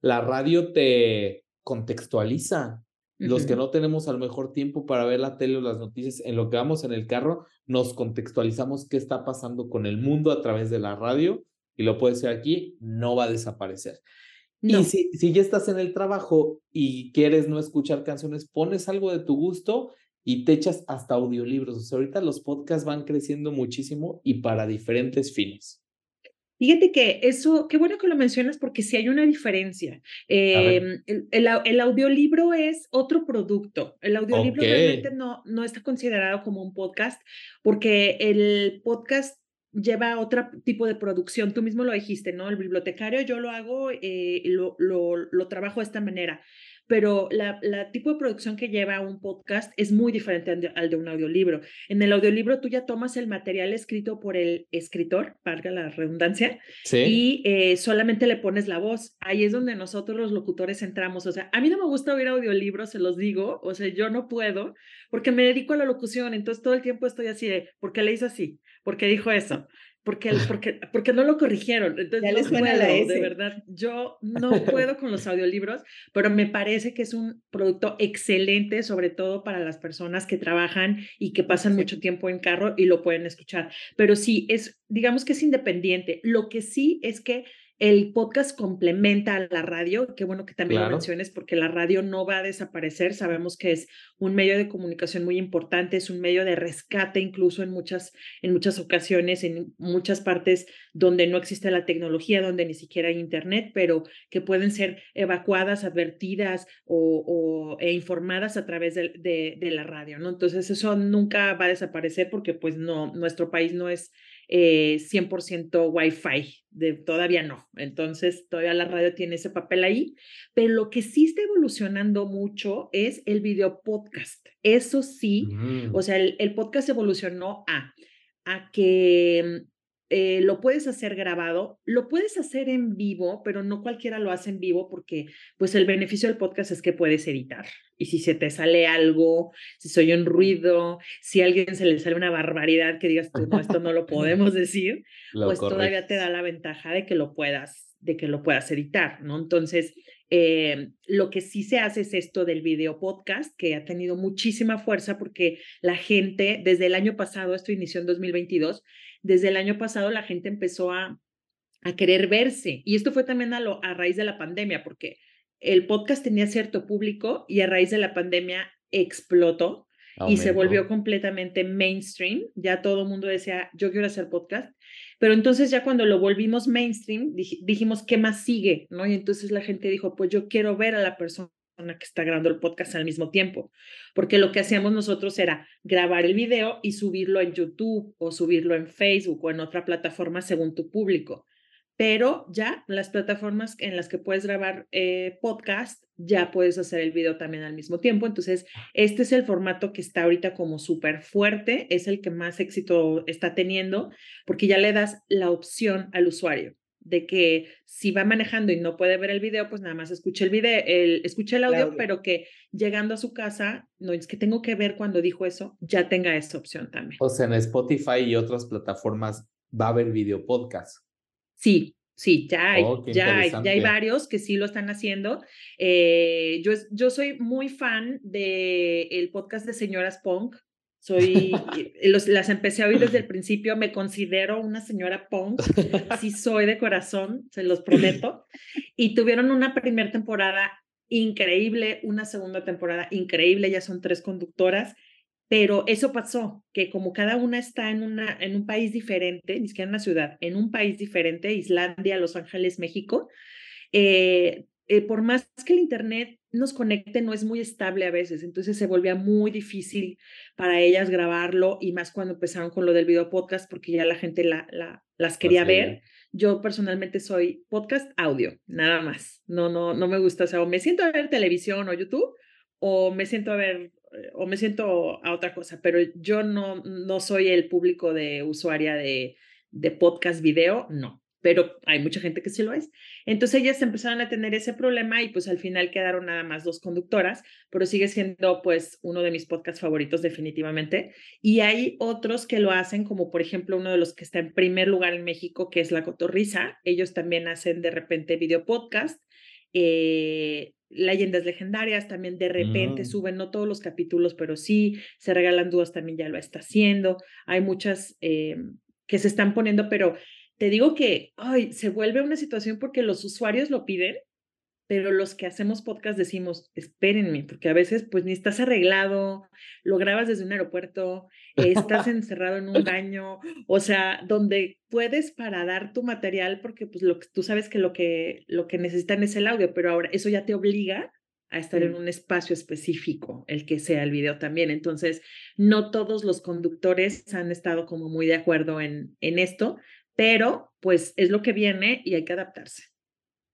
la 0.00 0.22
radio 0.22 0.72
te 0.72 1.44
contextualiza. 1.62 2.82
Los 3.18 3.44
que 3.44 3.54
no 3.54 3.70
tenemos 3.70 4.08
al 4.08 4.18
mejor 4.18 4.52
tiempo 4.52 4.86
para 4.86 5.04
ver 5.04 5.20
la 5.20 5.36
tele 5.36 5.58
o 5.58 5.60
las 5.60 5.78
noticias 5.78 6.20
en 6.24 6.36
lo 6.36 6.48
que 6.48 6.56
vamos 6.56 6.84
en 6.84 6.92
el 6.92 7.06
carro, 7.06 7.44
nos 7.66 7.92
contextualizamos 7.92 8.88
qué 8.88 8.96
está 8.96 9.24
pasando 9.24 9.68
con 9.68 9.84
el 9.84 9.98
mundo 9.98 10.32
a 10.32 10.40
través 10.40 10.68
de 10.70 10.78
la 10.78 10.96
radio 10.96 11.44
y 11.76 11.82
lo 11.82 11.98
puedes 11.98 12.22
ver 12.22 12.36
aquí, 12.36 12.76
no 12.80 13.16
va 13.16 13.24
a 13.24 13.30
desaparecer. 13.30 14.00
Y 14.62 14.82
si, 14.84 15.10
si 15.12 15.32
ya 15.32 15.42
estás 15.42 15.68
en 15.68 15.78
el 15.78 15.92
trabajo 15.92 16.62
y 16.72 17.12
quieres 17.12 17.48
no 17.48 17.58
escuchar 17.58 18.02
canciones, 18.02 18.48
pones 18.48 18.88
algo 18.88 19.12
de 19.12 19.22
tu 19.22 19.36
gusto 19.36 19.92
y 20.24 20.44
te 20.44 20.52
echas 20.52 20.84
hasta 20.88 21.14
audiolibros. 21.14 21.76
O 21.76 21.80
sea, 21.80 21.96
ahorita 21.96 22.22
los 22.22 22.40
podcasts 22.40 22.86
van 22.86 23.04
creciendo 23.04 23.52
muchísimo 23.52 24.22
y 24.24 24.40
para 24.40 24.66
diferentes 24.66 25.34
fines. 25.34 25.82
Fíjate 26.56 26.92
que 26.92 27.20
eso, 27.24 27.66
qué 27.68 27.76
bueno 27.76 27.98
que 27.98 28.06
lo 28.06 28.16
mencionas 28.16 28.58
porque 28.58 28.82
sí 28.82 28.96
hay 28.96 29.08
una 29.08 29.26
diferencia. 29.26 30.00
Em, 30.28 31.02
el, 31.06 31.28
el, 31.30 31.80
audiolibro 31.80 32.54
es 32.54 32.86
otro 32.90 33.26
producto. 33.26 33.96
El 34.00 34.16
audiolibro 34.16 34.62
realmente 34.62 35.10
no, 35.10 35.42
no 35.44 35.64
está 35.64 35.82
considerado 35.82 36.42
como 36.42 36.62
un 36.62 36.72
podcast 36.72 37.20
porque 37.62 38.16
el 38.20 38.80
podcast 38.82 39.36
lleva 39.74 40.18
otro 40.18 40.48
tipo 40.64 40.86
de 40.86 40.94
producción. 40.94 41.52
Tú 41.52 41.62
mismo 41.62 41.84
lo 41.84 41.92
dijiste, 41.92 42.32
¿no? 42.32 42.48
El 42.48 42.56
bibliotecario 42.56 43.20
yo 43.22 43.40
lo 43.40 43.50
hago, 43.50 43.90
eh, 43.90 44.42
lo, 44.46 44.76
lo, 44.78 45.16
lo, 45.16 45.48
trabajo 45.48 45.80
de 45.80 45.84
esta 45.84 46.00
manera, 46.00 46.42
pero 46.86 47.28
la, 47.30 47.58
la, 47.62 47.90
tipo 47.90 48.12
de 48.12 48.18
producción 48.18 48.56
que 48.56 48.68
lleva 48.68 49.00
un 49.00 49.20
podcast 49.20 49.72
es 49.76 49.92
muy 49.92 50.12
diferente 50.12 50.72
al 50.74 50.90
de 50.90 50.96
un 50.96 51.08
audiolibro. 51.08 51.60
En 51.88 52.02
el 52.02 52.12
audiolibro 52.12 52.60
tú 52.60 52.68
ya 52.68 52.86
tomas 52.86 53.16
el 53.16 53.26
material 53.26 53.72
escrito 53.72 54.20
por 54.20 54.36
el 54.36 54.66
escritor, 54.70 55.36
valga 55.44 55.70
la 55.70 55.90
redundancia, 55.90 56.58
y 56.92 57.42
eh, 57.44 57.76
solamente 57.76 58.26
le 58.26 58.36
pones 58.36 58.68
la 58.68 58.78
voz. 58.78 59.16
Ahí 59.20 59.44
es 59.44 59.52
donde 59.52 59.76
nosotros 59.76 60.18
los 60.18 60.32
locutores 60.32 60.82
entramos. 60.82 61.26
O 61.26 61.32
sea, 61.32 61.48
a 61.52 61.60
mí 61.60 61.70
no 61.70 61.78
me 61.78 61.86
gusta 61.86 62.14
oír 62.14 62.28
audiolibros, 62.28 62.90
se 62.90 62.98
los 62.98 63.16
digo, 63.16 63.60
o 63.62 63.74
sea, 63.74 63.88
yo 63.88 64.10
no 64.10 64.28
puedo 64.28 64.74
porque 65.14 65.30
me 65.30 65.44
dedico 65.44 65.74
a 65.74 65.76
la 65.76 65.84
locución, 65.84 66.34
entonces 66.34 66.60
todo 66.60 66.74
el 66.74 66.82
tiempo 66.82 67.06
estoy 67.06 67.28
así 67.28 67.46
de, 67.46 67.70
¿por 67.78 67.92
qué 67.92 68.02
le 68.02 68.12
hizo 68.12 68.26
así? 68.26 68.58
Porque 68.84 69.06
dijo 69.06 69.32
eso, 69.32 69.66
porque, 70.04 70.32
porque, 70.48 70.80
porque 70.92 71.12
no 71.12 71.24
lo 71.24 71.38
corrigieron. 71.38 71.98
Entonces, 71.98 72.30
ya 72.30 72.32
les 72.32 72.48
puedo, 72.48 72.64
la 72.64 72.86
de 72.86 73.20
verdad, 73.20 73.64
yo 73.66 74.18
no 74.22 74.64
puedo 74.64 74.96
con 74.96 75.10
los 75.10 75.26
audiolibros, 75.26 75.82
pero 76.12 76.30
me 76.30 76.46
parece 76.46 76.94
que 76.94 77.02
es 77.02 77.14
un 77.14 77.42
producto 77.50 77.96
excelente, 77.98 78.82
sobre 78.82 79.10
todo 79.10 79.42
para 79.42 79.58
las 79.60 79.78
personas 79.78 80.26
que 80.26 80.36
trabajan 80.36 80.98
y 81.18 81.32
que 81.32 81.42
pasan 81.42 81.74
mucho 81.74 81.98
tiempo 81.98 82.28
en 82.28 82.38
carro 82.38 82.74
y 82.76 82.84
lo 82.84 83.02
pueden 83.02 83.26
escuchar. 83.26 83.72
Pero 83.96 84.14
sí, 84.14 84.46
es, 84.48 84.80
digamos 84.88 85.24
que 85.24 85.32
es 85.32 85.42
independiente. 85.42 86.20
Lo 86.22 86.48
que 86.48 86.60
sí 86.60 87.00
es 87.02 87.20
que 87.20 87.44
el 87.78 88.12
podcast 88.12 88.56
complementa 88.56 89.34
a 89.34 89.48
la 89.50 89.62
radio, 89.62 90.14
qué 90.14 90.24
bueno 90.24 90.46
que 90.46 90.54
también 90.54 90.82
lo 90.82 90.90
menciones 90.90 91.30
porque 91.30 91.56
la 91.56 91.66
radio 91.66 92.02
no 92.02 92.24
va 92.24 92.38
a 92.38 92.42
desaparecer, 92.42 93.14
sabemos 93.14 93.56
que 93.56 93.72
es 93.72 93.88
un 94.16 94.34
medio 94.34 94.56
de 94.56 94.68
comunicación 94.68 95.24
muy 95.24 95.38
importante, 95.38 95.96
es 95.96 96.08
un 96.08 96.20
medio 96.20 96.44
de 96.44 96.54
rescate 96.54 97.18
incluso 97.18 97.64
en 97.64 97.70
muchas, 97.70 98.12
en 98.42 98.52
muchas 98.52 98.78
ocasiones, 98.78 99.42
en 99.42 99.74
muchas 99.76 100.20
partes 100.20 100.66
donde 100.92 101.26
no 101.26 101.36
existe 101.36 101.70
la 101.72 101.84
tecnología, 101.84 102.40
donde 102.40 102.64
ni 102.64 102.74
siquiera 102.74 103.08
hay 103.08 103.18
internet, 103.18 103.72
pero 103.74 104.04
que 104.30 104.40
pueden 104.40 104.70
ser 104.70 105.02
evacuadas, 105.14 105.82
advertidas 105.82 106.68
o, 106.84 107.76
e 107.80 107.92
informadas 107.92 108.56
a 108.56 108.66
través 108.66 108.94
de, 108.94 109.12
de, 109.58 109.70
la 109.72 109.82
radio, 109.82 110.20
¿no? 110.20 110.28
Entonces 110.28 110.70
eso 110.70 110.94
nunca 110.94 111.54
va 111.54 111.64
a 111.64 111.68
desaparecer 111.68 112.28
porque 112.30 112.54
pues 112.54 112.76
no, 112.76 113.12
nuestro 113.14 113.50
país 113.50 113.72
no 113.72 113.88
es 113.88 114.12
eh, 114.48 114.98
100% 114.98 115.90
Wi-Fi, 115.92 116.54
de, 116.70 116.94
todavía 116.94 117.42
no. 117.42 117.68
Entonces, 117.76 118.46
todavía 118.48 118.74
la 118.74 118.86
radio 118.86 119.14
tiene 119.14 119.36
ese 119.36 119.50
papel 119.50 119.84
ahí, 119.84 120.14
pero 120.54 120.72
lo 120.72 120.90
que 120.90 121.02
sí 121.02 121.26
está 121.26 121.42
evolucionando 121.42 122.26
mucho 122.26 122.88
es 122.92 123.22
el 123.26 123.40
video 123.40 123.80
podcast. 123.82 124.46
Eso 124.62 125.02
sí, 125.02 125.48
o 125.92 126.02
sea, 126.02 126.16
el, 126.16 126.36
el, 126.38 126.54
podcast 126.54 126.88
evolucionó 126.88 127.64
a, 127.68 127.94
a 128.44 128.70
que 128.72 129.64
eh, 130.10 130.40
lo 130.42 130.60
puedes 130.60 130.86
hacer 130.86 131.14
grabado, 131.14 131.80
lo 131.84 132.08
puedes 132.08 132.36
hacer 132.36 132.68
en 132.68 132.96
vivo, 132.96 133.42
pero 133.42 133.62
no 133.62 133.82
cualquiera 133.82 134.18
lo 134.18 134.30
hace 134.30 134.50
en 134.50 134.60
vivo 134.60 134.88
porque 134.90 135.26
pues 135.56 135.74
el 135.74 135.86
beneficio 135.86 136.28
del 136.28 136.36
podcast 136.36 136.70
es 136.70 136.82
que 136.82 136.92
puedes 136.92 137.26
editar. 137.26 137.66
Y 137.96 138.06
si 138.06 138.18
se 138.18 138.34
te 138.34 138.50
sale 138.50 138.86
algo, 138.86 139.52
si 139.78 139.88
soy 139.88 140.12
un 140.12 140.26
ruido, 140.26 140.98
si 141.22 141.40
a 141.40 141.46
alguien 141.46 141.74
se 141.74 141.86
le 141.86 141.98
sale 141.98 142.16
una 142.16 142.30
barbaridad 142.30 142.98
que 142.98 143.08
digas 143.08 143.32
tú, 143.32 143.46
no, 143.46 143.58
esto 143.58 143.80
no 143.80 143.92
lo 143.92 144.04
podemos 144.06 144.52
decir, 144.52 145.04
pues 145.32 145.58
todavía 145.58 146.06
te 146.06 146.16
da 146.16 146.28
la 146.28 146.42
ventaja 146.42 146.92
de 146.92 147.06
que 147.06 147.14
lo 147.14 147.34
puedas, 147.34 147.96
de 148.00 148.16
que 148.16 148.28
lo 148.28 148.42
puedas 148.42 148.70
editar, 148.70 149.22
¿no? 149.22 149.38
Entonces, 149.38 149.94
eh, 150.30 150.90
lo 151.06 151.30
que 151.30 151.40
sí 151.40 151.62
se 151.62 151.78
hace 151.78 152.00
es 152.00 152.12
esto 152.12 152.44
del 152.44 152.60
video 152.60 152.98
podcast, 152.98 153.54
que 153.56 153.74
ha 153.74 153.84
tenido 153.84 154.16
muchísima 154.16 154.78
fuerza 154.78 155.18
porque 155.18 155.60
la 155.80 155.96
gente, 155.96 156.60
desde 156.64 156.86
el 156.86 156.94
año 156.94 157.16
pasado, 157.16 157.54
esto 157.54 157.72
inició 157.72 158.00
en 158.00 158.06
2022, 158.06 158.82
desde 159.24 159.48
el 159.48 159.56
año 159.56 159.78
pasado 159.78 160.10
la 160.10 160.22
gente 160.22 160.48
empezó 160.48 160.92
a, 160.92 161.18
a 161.82 161.96
querer 161.96 162.28
verse. 162.28 162.82
Y 162.84 162.94
esto 162.94 163.10
fue 163.10 163.24
también 163.24 163.54
a, 163.54 163.60
lo, 163.60 163.82
a 163.82 163.94
raíz 163.94 164.16
de 164.16 164.24
la 164.24 164.38
pandemia, 164.38 164.84
porque 164.84 165.16
el 165.60 165.86
podcast 165.86 166.22
tenía 166.22 166.46
cierto 166.46 166.86
público 166.86 167.46
y 167.48 167.60
a 167.60 167.66
raíz 167.66 167.90
de 167.90 167.98
la 167.98 168.14
pandemia 168.14 168.70
explotó 168.92 169.88
y 170.28 170.36
se 170.36 170.52
volvió 170.52 170.86
completamente 170.86 171.64
mainstream. 171.64 172.42
Ya 172.54 172.82
todo 172.82 173.02
el 173.02 173.08
mundo 173.08 173.26
decía, 173.26 173.70
yo 173.72 173.90
quiero 173.90 174.06
hacer 174.06 174.28
podcast. 174.28 174.72
Pero 175.18 175.32
entonces 175.32 175.70
ya 175.70 175.82
cuando 175.82 176.06
lo 176.06 176.20
volvimos 176.20 176.68
mainstream, 176.68 177.34
dijimos, 177.34 178.04
¿qué 178.06 178.16
más 178.16 178.44
sigue? 178.44 178.86
¿No? 178.90 179.06
Y 179.06 179.14
entonces 179.14 179.50
la 179.50 179.62
gente 179.62 179.88
dijo, 179.88 180.14
pues 180.14 180.30
yo 180.30 180.46
quiero 180.48 180.76
ver 180.76 180.94
a 180.94 181.02
la 181.02 181.16
persona 181.16 181.50
que 181.76 182.04
está 182.04 182.24
grabando 182.24 182.48
el 182.48 182.60
podcast 182.60 182.94
al 182.94 183.04
mismo 183.04 183.30
tiempo, 183.30 183.70
porque 184.14 184.38
lo 184.38 184.52
que 184.52 184.60
hacíamos 184.60 184.92
nosotros 184.92 185.38
era 185.38 185.68
grabar 185.82 186.24
el 186.24 186.34
video 186.34 186.78
y 186.82 186.92
subirlo 186.92 187.40
en 187.40 187.52
YouTube 187.52 188.14
o 188.18 188.30
subirlo 188.30 188.74
en 188.74 188.86
Facebook 188.86 189.44
o 189.44 189.50
en 189.50 189.60
otra 189.60 189.84
plataforma 189.84 190.40
según 190.40 190.74
tu 190.74 190.90
público. 190.90 191.46
Pero 191.96 192.46
ya 192.50 192.84
las 192.88 193.10
plataformas 193.10 193.76
en 193.78 193.96
las 193.96 194.08
que 194.08 194.18
puedes 194.18 194.44
grabar 194.44 194.88
eh, 194.90 195.38
podcast, 195.40 196.02
ya 196.16 196.50
puedes 196.50 196.76
hacer 196.76 197.00
el 197.00 197.12
video 197.12 197.36
también 197.36 197.62
al 197.62 197.74
mismo 197.74 198.00
tiempo. 198.00 198.26
Entonces, 198.26 198.66
este 198.94 199.22
es 199.22 199.30
el 199.30 199.44
formato 199.44 199.92
que 199.92 200.00
está 200.00 200.24
ahorita 200.24 200.54
como 200.54 200.80
súper 200.80 201.22
fuerte, 201.22 201.86
es 201.94 202.08
el 202.08 202.20
que 202.20 202.30
más 202.30 202.58
éxito 202.58 203.22
está 203.28 203.54
teniendo, 203.54 204.10
porque 204.44 204.66
ya 204.66 204.78
le 204.78 204.92
das 204.92 205.22
la 205.28 205.50
opción 205.50 206.08
al 206.12 206.26
usuario 206.26 206.74
de 207.04 207.26
que 207.26 207.68
si 207.84 208.10
va 208.10 208.24
manejando 208.24 208.72
y 208.72 208.80
no 208.80 208.96
puede 208.96 209.16
ver 209.18 209.30
el 209.30 209.40
video, 209.40 209.68
pues 209.68 209.80
nada 209.82 209.94
más 209.94 210.10
escuche 210.10 210.44
el 210.44 210.50
video, 210.50 210.82
el, 210.86 211.20
escuche 211.24 211.56
el 211.56 211.64
audio, 211.64 211.94
pero 211.96 212.22
que 212.22 212.48
llegando 212.72 213.14
a 213.14 213.18
su 213.18 213.32
casa, 213.32 213.88
no 213.98 214.12
es 214.12 214.26
que 214.26 214.36
tengo 214.36 214.62
que 214.62 214.74
ver 214.74 214.96
cuando 214.96 215.22
dijo 215.22 215.46
eso, 215.46 215.76
ya 215.80 216.08
tenga 216.08 216.34
esa 216.36 216.58
opción 216.58 216.90
también. 216.90 217.18
O 217.20 217.28
sea, 217.28 217.46
en 217.46 217.52
Spotify 217.52 218.20
y 218.26 218.34
otras 218.34 218.66
plataformas 218.66 219.46
va 219.78 219.86
a 219.86 219.90
haber 219.90 220.10
video 220.10 220.44
podcast. 220.44 221.04
Sí, 221.54 221.94
sí, 222.16 222.48
ya 222.50 222.72
hay, 222.72 222.82
oh, 222.84 223.04
ya, 223.06 223.38
hay, 223.38 223.50
ya 223.50 223.70
hay 223.70 223.80
varios 223.80 224.26
que 224.26 224.38
sí 224.38 224.56
lo 224.56 224.64
están 224.64 224.88
haciendo. 224.88 225.42
Eh, 225.78 226.62
yo, 226.64 226.72
yo 226.90 227.10
soy 227.10 227.38
muy 227.38 227.68
fan 227.68 228.18
del 228.22 229.08
el 229.10 229.30
podcast 229.30 229.66
de 229.66 229.74
Señoras 229.74 230.20
Punk, 230.22 230.56
soy, 231.04 231.52
los, 232.02 232.28
las 232.28 232.48
empecé 232.48 232.82
a 232.82 232.88
oír 232.88 232.98
desde 232.98 233.18
el 233.18 233.26
principio, 233.26 233.76
me 233.76 233.92
considero 233.92 234.58
una 234.58 234.80
señora 234.80 235.28
punk, 235.28 235.60
sí 236.18 236.30
soy 236.30 236.64
de 236.64 236.78
corazón, 236.78 237.46
se 237.52 237.62
los 237.62 237.82
prometo, 237.82 238.46
y 238.96 239.14
tuvieron 239.14 239.50
una 239.50 239.74
primera 239.74 240.10
temporada 240.10 240.72
increíble, 241.08 242.00
una 242.04 242.24
segunda 242.24 242.64
temporada 242.64 243.06
increíble, 243.10 243.70
ya 243.70 243.82
son 243.82 244.00
tres 244.00 244.22
conductoras, 244.22 244.94
pero 245.46 245.84
eso 245.86 246.10
pasó, 246.10 246.64
que 246.72 246.88
como 246.88 247.12
cada 247.12 247.36
una 247.36 247.58
está 247.58 247.90
en, 247.90 248.02
una, 248.02 248.38
en 248.40 248.56
un 248.56 248.64
país 248.64 248.90
diferente, 248.90 249.60
ni 249.60 249.68
siquiera 249.68 249.88
en 249.88 249.90
una 249.90 249.98
ciudad, 249.98 250.38
en 250.40 250.56
un 250.56 250.70
país 250.70 250.96
diferente, 250.96 251.52
Islandia, 251.52 252.16
Los 252.16 252.34
Ángeles, 252.34 252.78
México, 252.78 253.28
eh, 253.92 254.64
eh, 254.86 255.00
por 255.00 255.22
más 255.22 255.48
que 255.64 255.72
el 255.72 255.78
Internet 255.78 256.38
nos 256.52 256.72
conecte, 256.72 257.22
no 257.22 257.32
es 257.32 257.42
muy 257.42 257.60
estable 257.60 258.04
a 258.04 258.10
veces, 258.10 258.42
entonces 258.42 258.76
se 258.76 258.86
volvía 258.86 259.14
muy 259.14 259.50
difícil 259.50 260.18
para 260.56 260.80
ellas 260.80 261.10
grabarlo 261.10 261.78
y 261.80 261.92
más 261.92 262.12
cuando 262.12 262.34
empezaron 262.34 262.70
con 262.70 262.86
lo 262.86 262.92
del 262.92 263.06
video 263.06 263.30
podcast 263.30 263.68
porque 263.68 263.92
ya 263.92 264.04
la 264.04 264.14
gente 264.14 264.44
la, 264.44 264.66
las 265.16 265.38
quería 265.38 265.64
ver. 265.64 266.02
Yo 266.32 266.60
personalmente 266.60 267.20
soy 267.20 267.64
podcast 267.68 268.12
audio, 268.16 268.58
nada 268.66 269.00
más. 269.00 269.42
No, 269.46 269.68
no, 269.68 269.94
no 269.94 270.06
me 270.06 270.18
gusta, 270.18 270.44
o 270.44 270.46
sea, 270.46 270.60
o 270.60 270.66
me 270.66 270.80
siento 270.80 271.02
a 271.02 271.12
ver 271.12 271.30
televisión 271.30 271.88
o 271.88 271.94
YouTube 271.94 272.34
o 272.78 273.12
me 273.14 273.24
siento 273.26 273.52
a 273.52 273.56
ver 273.56 273.92
eh, 274.12 274.30
o 274.34 274.46
me 274.46 274.56
siento 274.56 275.24
a 275.24 275.32
otra 275.32 275.54
cosa, 275.54 275.80
pero 275.82 275.98
yo 276.16 276.42
no, 276.42 276.82
no 276.84 277.20
soy 277.20 277.48
el 277.48 277.68
público 277.68 278.12
de 278.12 278.42
usuaria 278.42 278.94
de, 278.94 279.36
de 279.70 279.90
podcast 279.90 280.42
video, 280.42 280.86
no 280.90 281.23
pero 281.44 281.76
hay 281.84 281.98
mucha 281.98 282.20
gente 282.20 282.40
que 282.40 282.48
sí 282.48 282.62
lo 282.62 282.72
es. 282.72 282.90
Entonces 283.26 283.60
ellas 283.60 283.82
empezaron 283.82 284.22
a 284.22 284.30
tener 284.30 284.54
ese 284.54 284.72
problema 284.72 285.22
y 285.22 285.28
pues 285.28 285.46
al 285.46 285.58
final 285.58 285.90
quedaron 285.90 286.24
nada 286.24 286.42
más 286.42 286.64
dos 286.64 286.80
conductoras, 286.80 287.42
pero 287.68 287.84
sigue 287.84 288.08
siendo 288.08 288.62
pues 288.62 288.98
uno 289.02 289.20
de 289.20 289.30
mis 289.30 289.44
podcasts 289.44 289.82
favoritos 289.82 290.22
definitivamente. 290.22 291.12
Y 291.42 291.60
hay 291.60 291.96
otros 291.98 292.46
que 292.46 292.60
lo 292.60 292.70
hacen, 292.70 293.04
como 293.04 293.30
por 293.30 293.42
ejemplo 293.42 293.76
uno 293.76 293.90
de 293.90 293.98
los 293.98 294.14
que 294.14 294.24
está 294.24 294.38
en 294.38 294.54
primer 294.54 294.88
lugar 294.88 295.12
en 295.12 295.22
México, 295.22 295.68
que 295.68 295.80
es 295.80 295.92
La 295.92 296.02
Cotorrisa. 296.02 296.78
Ellos 296.82 297.12
también 297.12 297.46
hacen 297.46 297.82
de 297.82 297.90
repente 297.90 298.36
video 298.36 298.64
podcast. 298.64 299.20
Eh, 299.74 300.72
leyendas 300.88 301.44
legendarias 301.44 302.08
también 302.08 302.38
de 302.38 302.48
repente 302.48 303.02
mm. 303.02 303.04
suben, 303.04 303.36
no 303.36 303.50
todos 303.50 303.68
los 303.68 303.80
capítulos, 303.80 304.32
pero 304.32 304.56
sí, 304.56 304.94
se 305.18 305.34
regalan 305.34 305.68
dudas 305.68 305.92
también 305.92 306.16
ya 306.16 306.30
lo 306.30 306.38
está 306.38 306.60
haciendo. 306.60 307.18
Hay 307.44 307.60
muchas 307.60 308.16
eh, 308.22 308.56
que 309.06 309.18
se 309.18 309.28
están 309.28 309.52
poniendo, 309.52 309.90
pero 309.90 310.16
te 310.58 310.70
digo 310.70 310.94
que 310.94 311.32
ay, 311.36 311.72
se 311.72 311.90
vuelve 311.90 312.22
una 312.22 312.36
situación 312.36 312.78
porque 312.78 313.02
los 313.02 313.24
usuarios 313.24 313.70
lo 313.70 313.84
piden, 313.84 314.16
pero 314.86 315.12
los 315.12 315.34
que 315.34 315.46
hacemos 315.46 315.82
podcast 315.82 316.18
decimos, 316.18 316.70
espérenme, 316.74 317.44
porque 317.44 317.68
a 317.68 317.72
veces 317.72 318.06
pues 318.10 318.24
ni 318.24 318.32
estás 318.32 318.60
arreglado, 318.60 319.48
lo 319.82 319.96
grabas 319.96 320.28
desde 320.28 320.44
un 320.44 320.52
aeropuerto, 320.52 321.28
estás 321.56 322.06
encerrado 322.06 322.58
en 322.58 322.68
un 322.68 322.84
baño, 322.84 323.40
o 323.66 323.80
sea, 323.80 324.20
donde 324.26 324.78
puedes 324.90 325.32
para 325.32 325.64
dar 325.64 325.92
tu 325.92 326.02
material, 326.02 326.60
porque 326.60 326.86
pues 326.86 327.02
lo 327.02 327.18
que 327.18 327.28
tú 327.32 327.42
sabes 327.42 327.68
que 327.68 327.78
lo 327.78 327.92
que, 327.92 328.44
lo 328.46 328.66
que 328.66 328.78
necesitan 328.78 329.22
es 329.22 329.36
el 329.36 329.46
audio, 329.46 329.72
pero 329.72 329.90
ahora 329.90 330.10
eso 330.12 330.28
ya 330.28 330.44
te 330.44 330.54
obliga 330.54 331.12
a 331.48 331.58
estar 331.58 331.82
en 331.82 331.94
un 331.94 332.08
espacio 332.08 332.52
específico, 332.52 333.44
el 333.46 333.64
que 333.64 333.78
sea 333.78 334.02
el 334.02 334.10
video 334.10 334.38
también. 334.38 334.70
Entonces, 334.70 335.22
no 335.56 335.92
todos 335.92 336.24
los 336.24 336.42
conductores 336.42 337.32
han 337.32 337.52
estado 337.52 337.86
como 337.86 338.08
muy 338.08 338.26
de 338.26 338.34
acuerdo 338.34 338.80
en, 338.80 339.16
en 339.20 339.38
esto, 339.38 339.76
pero 340.16 340.72
pues 340.80 341.14
es 341.16 341.30
lo 341.30 341.42
que 341.42 341.52
viene 341.52 342.02
y 342.04 342.14
hay 342.14 342.24
que 342.24 342.32
adaptarse. 342.32 342.84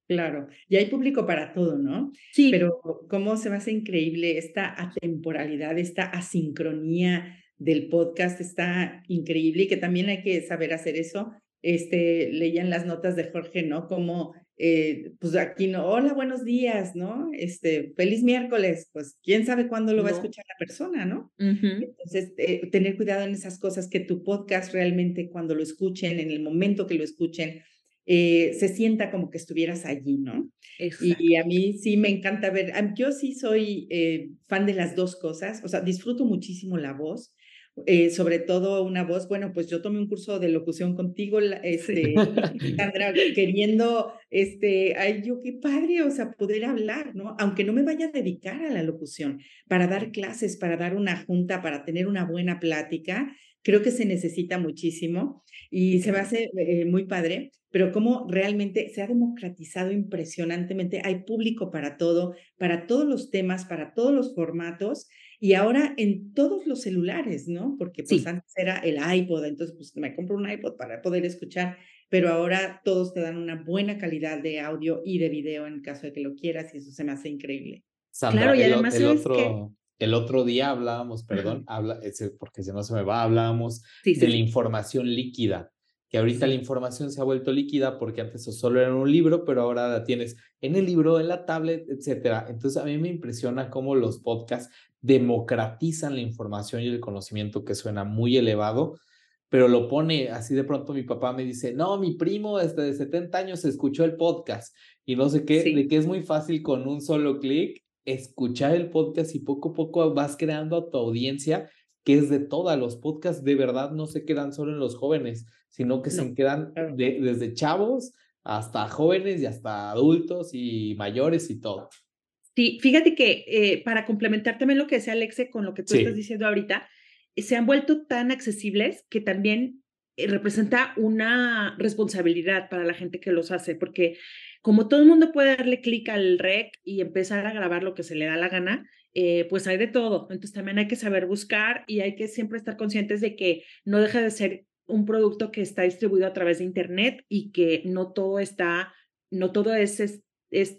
Claro, 0.09 0.49
y 0.69 0.77
hay 0.77 0.87
público 0.87 1.25
para 1.25 1.53
todo, 1.53 1.79
¿no? 1.79 2.11
Sí. 2.33 2.51
Pero 2.51 2.81
cómo 3.09 3.37
se 3.37 3.49
me 3.49 3.57
hace 3.57 3.71
increíble 3.71 4.39
esta 4.39 4.75
atemporalidad, 4.77 5.79
esta 5.79 6.03
asincronía 6.03 7.37
del 7.59 7.89
podcast, 7.89 8.41
está 8.41 9.05
increíble 9.07 9.63
y 9.63 9.69
que 9.69 9.77
también 9.77 10.09
hay 10.09 10.23
que 10.23 10.43
saber 10.43 10.73
hacer 10.73 10.97
eso. 10.97 11.33
Este, 11.63 12.33
leían 12.33 12.71
las 12.71 12.87
notas 12.87 13.15
de 13.15 13.31
Jorge, 13.31 13.63
¿no? 13.63 13.87
Como 13.87 14.35
eh, 14.63 15.13
pues 15.19 15.35
aquí 15.37 15.69
no, 15.69 15.87
hola, 15.87 16.13
buenos 16.13 16.45
días, 16.45 16.95
¿no? 16.95 17.31
Este, 17.33 17.95
feliz 17.97 18.23
miércoles, 18.23 18.91
pues 18.93 19.17
quién 19.23 19.47
sabe 19.47 19.69
cuándo 19.69 19.95
lo 19.95 20.03
va 20.03 20.11
a 20.11 20.13
escuchar 20.13 20.45
la 20.47 20.55
persona, 20.59 21.07
¿no? 21.07 21.33
Entonces, 21.39 22.35
eh, 22.37 22.69
tener 22.71 22.99
cuidado 22.99 23.25
en 23.25 23.33
esas 23.33 23.59
cosas, 23.59 23.89
que 23.89 24.01
tu 24.01 24.23
podcast 24.23 24.75
realmente 24.75 25.31
cuando 25.31 25.55
lo 25.55 25.63
escuchen, 25.63 26.21
en 26.21 26.31
el 26.31 26.43
momento 26.43 26.87
que 26.87 26.97
lo 26.97 27.05
escuchen, 27.05 27.63
eh, 28.05 28.53
se 28.53 28.69
sienta 28.69 29.11
como 29.11 29.31
que 29.31 29.39
estuvieras 29.39 29.87
allí, 29.87 30.19
¿no? 30.19 30.51
Y, 30.79 31.37
a 31.37 31.45
mí 31.45 31.79
sí 31.79 31.97
me 31.97 32.11
encanta 32.11 32.51
ver, 32.51 32.71
yo 32.95 33.13
sí 33.13 33.35
soy 33.35 33.89
fan 34.47 34.67
de 34.67 34.75
las 34.75 34.95
dos 34.95 35.17
cosas, 35.17 35.65
o 35.65 35.69
sea, 35.69 35.81
disfruto 35.81 36.27
muchísimo 36.27 36.77
la 36.77 36.93
voz, 36.93 37.33
eh, 37.87 38.11
sobre 38.11 38.39
todo 38.39 38.85
una 38.85 39.05
voz, 39.05 39.29
bueno, 39.29 39.53
pues 39.53 39.69
yo 39.69 39.81
tomé 39.81 39.99
un 39.99 40.09
curso 40.09 40.39
de 40.39 40.49
locución 40.49 40.95
contigo, 40.95 41.41
este, 41.41 42.15
Sandra, 42.77 43.13
queriendo, 43.35 44.13
este, 44.31 44.97
ay, 44.97 45.23
yo 45.25 45.41
qué 45.41 45.53
padre, 45.55 46.03
o 46.03 46.11
sea, 46.11 46.33
poder 46.33 46.65
hablar, 46.65 47.15
¿no? 47.15 47.37
Aunque 47.39 47.65
no 47.65 47.73
me 47.73 47.83
vaya 47.83 48.07
a 48.07 48.13
dedicar 48.13 48.63
a 48.65 48.71
la 48.71 48.83
locución, 48.83 49.41
para 49.69 49.87
dar 49.87 50.11
clases, 50.11 50.57
para 50.57 50.77
dar 50.77 50.95
una 50.95 51.25
junta, 51.25 51.63
para 51.63 51.85
tener 51.85 52.07
una 52.07 52.25
buena 52.25 52.61
plática, 52.61 53.35
creo 53.63 53.83
que 53.83 53.91
se 53.91 54.05
necesita 54.05 54.59
muchísimo 54.59 55.45
y 55.71 56.01
se 56.01 56.13
me 56.13 56.19
hace 56.19 56.51
eh, 56.57 56.85
muy 56.87 57.07
padre, 57.07 57.51
pero 57.71 57.93
como 57.93 58.27
realmente 58.29 58.89
se 58.91 59.03
ha 59.03 59.07
democratizado 59.07 59.93
impresionantemente, 59.93 61.03
hay 61.05 61.25
público 61.25 61.71
para 61.71 61.97
todo, 61.97 62.35
para 62.59 62.87
todos 62.87 63.07
los 63.07 63.31
temas, 63.31 63.65
para 63.65 63.95
todos 63.95 64.13
los 64.13 64.35
formatos 64.35 65.09
y 65.43 65.55
ahora 65.55 65.95
en 65.97 66.35
todos 66.35 66.67
los 66.67 66.83
celulares, 66.83 67.49
¿no? 67.49 67.77
Porque 67.79 68.05
pues 68.05 68.27
antes 68.27 68.53
era 68.57 68.77
el 68.79 68.99
iPod, 68.99 69.47
entonces 69.47 69.75
pues 69.75 69.97
me 69.97 70.15
compro 70.15 70.37
un 70.37 70.49
iPod 70.49 70.77
para 70.77 71.01
poder 71.01 71.25
escuchar, 71.25 71.79
pero 72.11 72.29
ahora 72.29 72.83
todos 72.85 73.15
te 73.15 73.21
dan 73.21 73.39
una 73.39 73.63
buena 73.65 73.97
calidad 73.97 74.43
de 74.43 74.61
audio 74.61 75.01
y 75.03 75.19
de 75.19 75.31
video 75.31 75.67
en 75.67 75.81
caso 75.81 76.03
de 76.03 76.13
que 76.13 76.21
lo 76.21 76.35
quieras 76.35 76.75
y 76.75 76.79
eso 76.79 76.93
se 76.93 77.05
me 77.05 77.13
hace 77.13 77.31
increíble. 77.31 77.85
claro, 78.19 78.55
y 78.55 78.63
además 78.63 78.95
el, 78.97 79.07
otro, 79.07 79.75
el 79.99 80.13
otro 80.13 80.45
día 80.45 80.71
hablábamos, 80.71 81.25
perdón, 81.25 81.65
habla, 81.67 82.01
porque 82.39 82.63
si 82.63 82.71
no 82.71 82.83
se 82.83 82.93
me 82.93 83.03
va, 83.03 83.23
hablábamos 83.23 83.83
de 84.05 84.29
la 84.29 84.37
información 84.37 85.07
líquida 85.09 85.73
que 86.11 86.19
ahorita 86.19 86.49
la 86.49 86.55
información 86.55 87.13
se 87.13 87.21
ha 87.21 87.25
vuelto 87.25 87.53
líquida 87.53 87.97
porque 87.97 88.21
antes 88.21 88.43
solo 88.59 88.81
era 88.81 88.93
un 88.93 89.11
libro, 89.11 89.45
pero 89.45 89.63
ahora 89.63 89.89
la 89.89 90.03
tienes 90.03 90.37
en 90.61 90.75
el 90.75 90.85
libro, 90.85 91.21
en 91.21 91.29
la 91.29 91.47
tablet, 91.47 91.89
etcétera. 91.89 92.47
Entonces 92.49 92.83
a 92.83 92.85
mí 92.85 92.99
me 92.99 93.09
impresiona 93.09 93.71
cómo 93.71 93.95
los 93.95 94.19
podcasts 94.19 94.75
democratizan 95.01 96.15
la 96.15 96.21
información 96.21 96.83
y 96.83 96.89
el 96.89 97.01
conocimiento 97.01 97.65
que 97.65 97.75
suena 97.75 98.05
muy 98.05 98.37
elevado, 98.37 98.99
pero 99.49 99.67
lo 99.67 99.89
pone 99.89 100.29
así 100.29 100.55
de 100.55 100.65
pronto 100.65 100.93
mi 100.93 101.03
papá 101.03 101.33
me 101.33 101.45
dice, 101.45 101.73
no, 101.73 101.99
mi 101.99 102.15
primo 102.15 102.59
desde 102.59 102.83
de 102.83 102.95
70 102.95 103.37
años 103.37 103.65
escuchó 103.65 104.05
el 104.05 104.17
podcast 104.17 104.75
y 105.05 105.17
no 105.17 105.29
sé 105.29 105.45
qué, 105.45 105.63
de 105.75 105.89
que 105.89 105.97
es 105.97 106.07
muy 106.07 106.23
fácil 106.23 106.63
con 106.63 106.87
un 106.87 107.01
solo 107.01 107.39
clic 107.39 107.83
escuchar 108.05 108.75
el 108.75 108.91
podcast 108.91 109.35
y 109.35 109.41
poco 109.41 109.71
a 109.71 109.75
poco 109.75 110.15
vas 110.15 110.37
creando 110.37 110.77
a 110.77 110.91
tu 110.91 110.99
audiencia 110.99 111.69
que 112.05 112.19
es 112.19 112.31
de 112.31 112.41
todas. 112.41 112.79
Los 112.79 112.97
podcasts 112.97 113.45
de 113.45 113.55
verdad 113.55 113.91
no 113.93 114.07
se 114.07 114.25
quedan 114.25 114.53
solo 114.53 114.73
en 114.73 114.79
los 114.79 114.97
jóvenes, 114.97 115.47
sino 115.69 116.03
que 116.03 116.11
se 116.11 116.35
quedan 116.35 116.73
desde 116.97 117.55
chavos 117.55 118.13
hasta 118.43 118.89
jóvenes 118.89 119.41
y 119.43 119.47
hasta 119.47 119.91
adultos 119.91 120.51
y 120.53 120.95
mayores 120.97 121.51
y 121.51 121.61
todo. 121.61 121.89
Sí, 122.57 122.79
fíjate 122.81 123.15
que 123.15 123.45
eh, 123.47 123.83
para 123.85 124.05
complementar 124.05 124.59
también 124.59 124.79
lo 124.79 124.87
que 124.87 124.97
decía 124.97 125.13
Alexe 125.13 125.51
con 125.51 125.65
lo 125.65 125.75
que 125.75 125.83
tú 125.83 125.95
estás 125.95 126.17
diciendo 126.17 126.47
ahorita, 126.47 126.89
eh, 127.37 127.43
se 127.43 127.57
han 127.57 127.67
vuelto 127.67 128.07
tan 128.07 128.31
accesibles 128.31 129.07
que 129.09 129.21
también 129.21 129.83
eh, 130.17 130.27
representa 130.27 130.93
una 130.97 131.77
responsabilidad 131.79 132.69
para 132.69 132.85
la 132.85 132.95
gente 132.95 133.21
que 133.21 133.33
los 133.33 133.53
hace, 133.53 133.77
porque 133.77 134.19
como 134.63 134.89
todo 134.89 135.01
el 135.01 135.07
mundo 135.07 135.33
puede 135.33 135.57
darle 135.57 135.81
clic 135.81 136.09
al 136.09 136.39
rec 136.39 136.79
y 136.85 137.01
empezar 137.01 137.47
a 137.47 137.53
grabar 137.53 137.83
lo 137.83 137.95
que 137.95 138.03
se 138.03 138.15
le 138.15 138.27
da 138.27 138.37
la 138.37 138.49
gana, 138.49 138.89
pues 139.49 139.67
hay 139.67 139.77
de 139.77 139.89
todo. 139.89 140.29
Entonces 140.31 140.53
también 140.53 140.79
hay 140.79 140.87
que 140.87 140.97
saber 140.97 141.27
buscar 141.27 141.85
y 141.87 142.01
hay 142.01 142.15
que 142.15 142.29
siempre 142.29 142.59
estar 142.59 142.77
conscientes 142.77 143.21
de 143.21 143.35
que 143.37 143.65
no 143.85 144.01
deja 144.01 144.21
de 144.21 144.31
ser 144.31 144.67
un 144.87 145.07
producto 145.07 145.51
que 145.51 145.63
está 145.63 145.83
distribuido 145.83 146.27
a 146.27 146.33
través 146.33 146.59
de 146.59 146.65
Internet 146.65 147.25
y 147.29 147.53
que 147.53 147.83
no 147.87 148.13
todo 148.13 148.39
está, 148.39 148.93
no 149.31 149.51
todo 149.53 149.75
es, 149.75 149.99
es, 150.01 150.23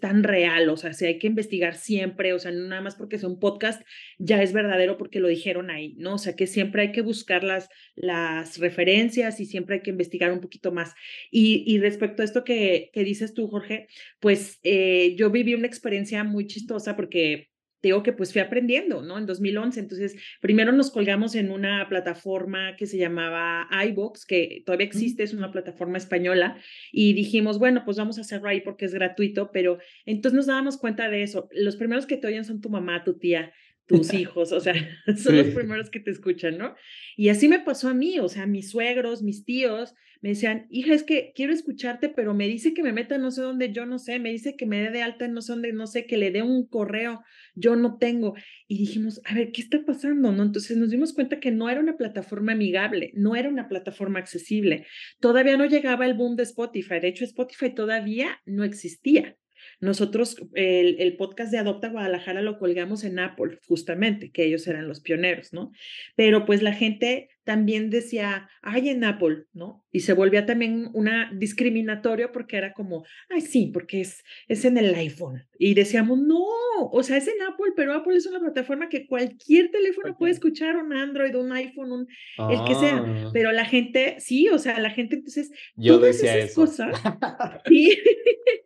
tan 0.00 0.22
real, 0.22 0.68
o 0.68 0.76
sea, 0.76 0.92
si 0.92 1.06
hay 1.06 1.18
que 1.18 1.26
investigar 1.26 1.74
siempre, 1.74 2.32
o 2.32 2.38
sea, 2.38 2.50
no 2.50 2.68
nada 2.68 2.82
más 2.82 2.96
porque 2.96 3.16
es 3.16 3.24
un 3.24 3.38
podcast 3.38 3.82
ya 4.18 4.42
es 4.42 4.52
verdadero 4.52 4.98
porque 4.98 5.20
lo 5.20 5.28
dijeron 5.28 5.70
ahí, 5.70 5.94
¿no? 5.98 6.14
O 6.14 6.18
sea, 6.18 6.36
que 6.36 6.46
siempre 6.46 6.82
hay 6.82 6.92
que 6.92 7.02
buscar 7.02 7.44
las, 7.44 7.68
las 7.94 8.58
referencias 8.58 9.40
y 9.40 9.46
siempre 9.46 9.76
hay 9.76 9.82
que 9.82 9.90
investigar 9.90 10.32
un 10.32 10.40
poquito 10.40 10.72
más. 10.72 10.94
Y, 11.30 11.64
y 11.66 11.78
respecto 11.78 12.22
a 12.22 12.24
esto 12.24 12.44
que, 12.44 12.90
que 12.92 13.04
dices 13.04 13.34
tú, 13.34 13.48
Jorge, 13.48 13.88
pues 14.20 14.60
eh, 14.62 15.14
yo 15.16 15.30
viví 15.30 15.54
una 15.54 15.66
experiencia 15.66 16.24
muy 16.24 16.46
chistosa 16.46 16.96
porque 16.96 17.51
digo 17.82 18.02
que 18.02 18.12
pues 18.12 18.32
fui 18.32 18.40
aprendiendo, 18.40 19.02
¿no? 19.02 19.18
En 19.18 19.26
2011, 19.26 19.80
entonces 19.80 20.16
primero 20.40 20.72
nos 20.72 20.90
colgamos 20.90 21.34
en 21.34 21.50
una 21.50 21.88
plataforma 21.88 22.76
que 22.76 22.86
se 22.86 22.96
llamaba 22.96 23.68
iBox, 23.88 24.24
que 24.24 24.62
todavía 24.64 24.86
existe, 24.86 25.22
es 25.22 25.34
una 25.34 25.50
plataforma 25.50 25.98
española, 25.98 26.56
y 26.92 27.12
dijimos, 27.12 27.58
bueno, 27.58 27.82
pues 27.84 27.96
vamos 27.96 28.18
a 28.18 28.22
hacerlo 28.22 28.48
ahí 28.48 28.60
porque 28.60 28.84
es 28.84 28.94
gratuito, 28.94 29.50
pero 29.52 29.78
entonces 30.06 30.36
nos 30.36 30.46
dábamos 30.46 30.78
cuenta 30.78 31.10
de 31.10 31.22
eso. 31.22 31.48
Los 31.52 31.76
primeros 31.76 32.06
que 32.06 32.16
te 32.16 32.28
oyen 32.28 32.44
son 32.44 32.60
tu 32.60 32.70
mamá, 32.70 33.04
tu 33.04 33.18
tía, 33.18 33.52
tus 33.86 34.14
hijos, 34.14 34.52
o 34.52 34.60
sea, 34.60 34.74
son 35.16 35.36
los 35.36 35.48
primeros 35.48 35.90
que 35.90 36.00
te 36.00 36.10
escuchan, 36.10 36.58
¿no? 36.58 36.74
Y 37.16 37.28
así 37.28 37.48
me 37.48 37.60
pasó 37.60 37.88
a 37.88 37.94
mí, 37.94 38.18
o 38.20 38.28
sea, 38.28 38.46
mis 38.46 38.70
suegros, 38.70 39.22
mis 39.22 39.44
tíos 39.44 39.94
me 40.22 40.30
decían, 40.30 40.66
hija, 40.70 40.94
es 40.94 41.02
que 41.02 41.32
quiero 41.34 41.52
escucharte, 41.52 42.08
pero 42.08 42.32
me 42.32 42.46
dice 42.46 42.72
que 42.74 42.84
me 42.84 42.92
meta 42.92 43.18
no 43.18 43.32
sé 43.32 43.42
dónde, 43.42 43.72
yo 43.72 43.86
no 43.86 43.98
sé, 43.98 44.20
me 44.20 44.30
dice 44.30 44.56
que 44.56 44.66
me 44.66 44.80
dé 44.80 44.90
de 44.90 45.02
alta 45.02 45.26
no 45.26 45.42
sé 45.42 45.52
dónde, 45.52 45.72
no 45.72 45.88
sé, 45.88 46.06
que 46.06 46.16
le 46.16 46.30
dé 46.30 46.42
un 46.42 46.66
correo, 46.68 47.22
yo 47.56 47.74
no 47.74 47.98
tengo. 47.98 48.34
Y 48.68 48.78
dijimos, 48.78 49.20
a 49.24 49.34
ver, 49.34 49.50
¿qué 49.50 49.60
está 49.60 49.84
pasando? 49.84 50.30
¿No? 50.30 50.44
Entonces 50.44 50.76
nos 50.76 50.90
dimos 50.90 51.12
cuenta 51.12 51.40
que 51.40 51.50
no 51.50 51.68
era 51.68 51.80
una 51.80 51.96
plataforma 51.96 52.52
amigable, 52.52 53.10
no 53.14 53.34
era 53.34 53.48
una 53.48 53.68
plataforma 53.68 54.20
accesible. 54.20 54.86
Todavía 55.18 55.56
no 55.56 55.66
llegaba 55.66 56.06
el 56.06 56.14
boom 56.14 56.36
de 56.36 56.44
Spotify, 56.44 57.00
de 57.00 57.08
hecho 57.08 57.24
Spotify 57.24 57.74
todavía 57.74 58.40
no 58.46 58.62
existía. 58.62 59.36
Nosotros 59.80 60.36
el, 60.54 61.00
el, 61.00 61.16
podcast 61.16 61.50
de 61.50 61.58
Adopta 61.58 61.88
Guadalajara 61.88 62.42
lo 62.42 62.58
colgamos 62.58 63.04
en 63.04 63.18
Apple, 63.18 63.58
justamente, 63.66 64.30
que 64.30 64.44
ellos 64.44 64.66
eran 64.66 64.88
los 64.88 65.00
pioneros, 65.00 65.52
¿no? 65.52 65.72
Pero 66.14 66.44
pues 66.44 66.62
la 66.62 66.72
gente 66.72 67.28
también 67.44 67.90
decía, 67.90 68.48
ay, 68.62 68.88
en 68.90 69.04
Apple, 69.04 69.46
¿no? 69.52 69.84
Y 69.90 70.00
se 70.00 70.12
volvía 70.12 70.46
también 70.46 70.90
una 70.94 71.30
discriminatorio 71.34 72.30
porque 72.32 72.56
era 72.56 72.72
como, 72.72 73.04
ay, 73.28 73.40
sí, 73.40 73.70
porque 73.72 74.00
es, 74.00 74.22
es 74.48 74.64
en 74.64 74.78
el 74.78 74.94
iPhone. 74.94 75.44
Y 75.58 75.74
decíamos, 75.74 76.18
no, 76.18 76.44
o 76.78 77.02
sea, 77.02 77.16
es 77.16 77.26
en 77.28 77.42
Apple, 77.42 77.72
pero 77.76 77.94
Apple 77.94 78.16
es 78.16 78.26
una 78.26 78.40
plataforma 78.40 78.88
que 78.88 79.06
cualquier 79.06 79.70
teléfono 79.70 80.16
puede 80.16 80.32
escuchar, 80.32 80.76
un 80.76 80.92
Android, 80.92 81.34
un 81.34 81.52
iPhone, 81.52 81.92
un, 81.92 82.08
el 82.50 82.64
que 82.64 82.74
sea. 82.74 83.04
Ah. 83.04 83.30
Pero 83.32 83.52
la 83.52 83.64
gente, 83.64 84.16
sí, 84.18 84.48
o 84.48 84.58
sea, 84.58 84.78
la 84.80 84.90
gente, 84.90 85.16
entonces, 85.16 85.50
Yo 85.76 85.96
todas 85.96 86.16
decía 86.16 86.38
esas 86.38 86.54
cosas, 86.54 86.94
sí, 87.66 87.98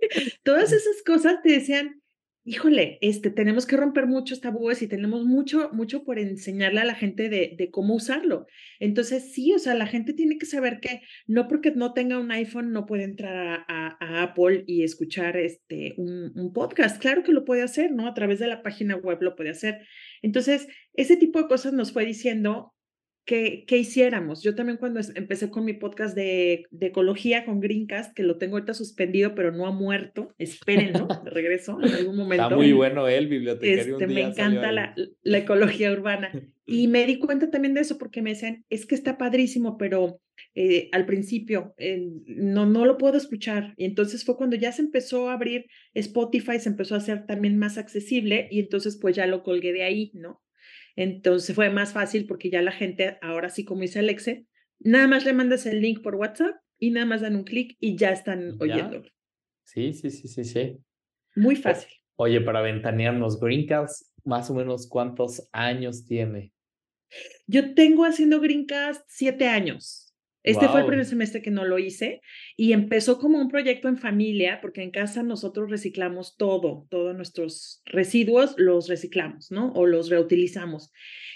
todas 0.43 0.73
esas 0.73 1.03
cosas 1.05 1.43
te 1.43 1.53
decían, 1.53 2.03
híjole, 2.47 2.99
este, 3.01 3.31
tenemos 3.31 3.67
que 3.67 3.77
romper 3.77 4.07
muchos 4.07 4.41
tabúes 4.41 4.81
y 4.81 4.87
tenemos 4.87 5.25
mucho, 5.25 5.69
mucho 5.73 6.05
por 6.05 6.21
enseñarle 6.21 6.81
a 6.81 6.85
la 6.85 6.95
gente 6.95 7.29
de, 7.29 7.57
de, 7.59 7.71
cómo 7.73 7.97
usarlo. 7.97 8.47
Entonces, 8.79 9.33
sí, 9.33 9.53
o 9.53 9.59
sea, 9.59 9.75
la 9.75 9.89
gente 9.89 10.13
tiene 10.13 10.39
que 10.39 10.47
saber 10.47 10.79
que 10.81 11.03
no 11.27 11.49
porque 11.49 11.73
no 11.73 11.93
tenga 11.93 12.21
un 12.21 12.31
iPhone 12.31 12.73
no 12.73 12.87
puede 12.87 13.03
entrar 13.03 13.65
a, 13.67 13.97
a, 13.99 14.23
Apple 14.23 14.63
y 14.69 14.85
escuchar 14.85 15.37
este, 15.37 15.95
un, 15.97 16.33
un, 16.37 16.53
podcast. 16.53 17.01
Claro 17.01 17.25
que 17.25 17.33
lo 17.33 17.45
puede 17.45 17.63
hacer, 17.63 17.91
¿no? 17.91 18.07
A 18.07 18.15
través 18.15 18.39
de 18.39 18.47
la 18.47 18.63
página 18.63 18.95
web 18.95 19.19
lo 19.23 19.35
puede 19.35 19.51
hacer. 19.51 19.81
Entonces, 20.23 20.69
ese 20.95 21.17
tipo 21.17 21.43
de 21.43 21.49
cosas 21.49 21.73
nos 21.73 21.93
fue 21.93 22.07
diciendo 22.07 22.76
que, 23.27 23.67
hiciéramos. 23.69 24.43
Yo 24.43 24.55
también 24.55 24.79
cuando 24.79 25.01
empecé 25.15 25.51
con 25.51 25.65
mi 25.65 25.75
podcast 25.75 26.15
de, 26.15 26.65
de, 26.71 26.87
ecología 26.87 27.45
con 27.45 27.61
Greencast, 27.61 28.15
que 28.15 28.23
lo 28.23 28.39
tengo 28.39 28.57
ahorita 28.57 28.73
suspendido, 28.73 29.35
pero 29.35 29.51
no 29.51 29.67
ha 29.67 29.73
muerto, 29.73 30.33
espérenlo, 30.39 31.09
de 31.25 31.31
regreso 31.31 31.79
en 31.83 31.93
algún 31.93 32.17
momento. 32.17 32.45
Está 32.45 32.57
muy 32.57 32.73
bueno 32.73 33.09
él, 33.09 33.27
bibliotecario. 33.27 33.99
Este, 33.99 34.07
me 34.07 34.23
encanta 34.23 34.71
la, 34.71 34.95
la, 35.23 35.39
ecología 35.39 35.93
urbana. 35.93 36.31
Y 36.69 36.89
me 36.89 37.07
di 37.07 37.21
cuenta 37.21 37.49
también 37.49 37.75
de 37.75 37.83
eso 37.83 37.97
porque 37.97 38.23
me 38.23 38.31
decían, 38.31 38.65
es 38.71 38.87
que 38.87 38.97
está 38.97 39.19
padrísimo, 39.19 39.79
pero 39.79 40.21
eh, 40.57 40.89
al 40.91 41.07
principio 41.07 41.75
eh, 41.79 42.11
no, 42.27 42.67
no 42.67 42.85
lo 42.87 42.99
puedo 42.99 43.17
escuchar. 43.17 43.75
Y 43.77 43.85
entonces 43.85 44.25
fue 44.25 44.37
cuando 44.37 44.57
ya 44.57 44.73
se 44.73 44.83
empezó 44.83 45.31
a 45.31 45.35
abrir 45.35 45.67
Spotify, 45.95 46.59
se 46.59 46.69
empezó 46.69 46.97
a 46.97 46.99
hacer 46.99 47.25
también 47.25 47.57
más 47.57 47.79
accesible 47.79 48.49
y 48.51 48.59
entonces 48.59 48.99
pues 49.01 49.15
ya 49.15 49.27
lo 49.27 49.45
colgué 49.45 49.73
de 49.73 49.85
ahí, 49.85 50.11
¿no? 50.13 50.43
Entonces 50.97 51.55
fue 51.55 51.71
más 51.71 51.93
fácil 51.93 52.27
porque 52.27 52.51
ya 52.51 52.63
la 52.63 52.73
gente, 52.73 53.19
ahora 53.21 53.51
sí 53.51 53.65
como 53.65 53.83
dice 53.83 53.99
Alexe, 53.99 54.47
nada 54.81 55.07
más 55.07 55.25
le 55.25 55.35
mandas 55.35 55.67
el 55.67 55.81
link 55.81 56.03
por 56.03 56.15
WhatsApp 56.17 56.57
y 56.79 56.91
nada 56.91 57.07
más 57.07 57.21
dan 57.21 57.37
un 57.37 57.45
clic 57.45 57.77
y 57.79 57.97
ya 57.97 58.11
están 58.11 58.57
oyendo. 58.59 59.03
Sí, 59.65 59.93
sí, 59.93 60.11
sí, 60.11 60.29
sí, 60.29 60.45
sí. 60.45 60.79
Muy 61.35 61.57
fácil. 61.57 61.91
oye, 62.17 62.41
para 62.41 62.63
ventanearnos, 62.63 63.39
Greencast, 63.39 64.03
más 64.25 64.51
o 64.51 64.55
menos 64.55 64.89
cuántos 64.89 65.49
años 65.53 66.07
tiene. 66.07 66.53
Yo 67.47 67.75
tengo 67.75 68.05
haciendo 68.05 68.41
Greencast 68.41 69.05
siete 69.07 69.49
años. 69.49 70.06
Este 70.47 70.69
fue 70.69 70.83
el 70.83 70.87
primer 70.87 71.05
semestre 71.05 71.43
que 71.43 71.51
no 71.51 71.65
lo 71.65 71.77
hice 71.81 72.21
y 72.57 72.73
empezó 72.73 73.19
como 73.19 73.41
un 73.41 73.49
proyecto 73.49 73.89
en 73.89 73.99
familia, 73.99 74.61
porque 74.63 74.81
en 74.81 74.93
casa 74.93 75.25
nosotros 75.25 75.69
reciclamos 75.69 76.37
todo, 76.37 76.87
todos 76.89 77.17
nuestros 77.17 77.83
residuos 77.85 78.55
los 78.57 78.89
reciclamos, 78.89 79.51
¿no? 79.51 79.73
O 79.73 79.87
los 79.87 80.09
reutilizamos. 80.09 80.93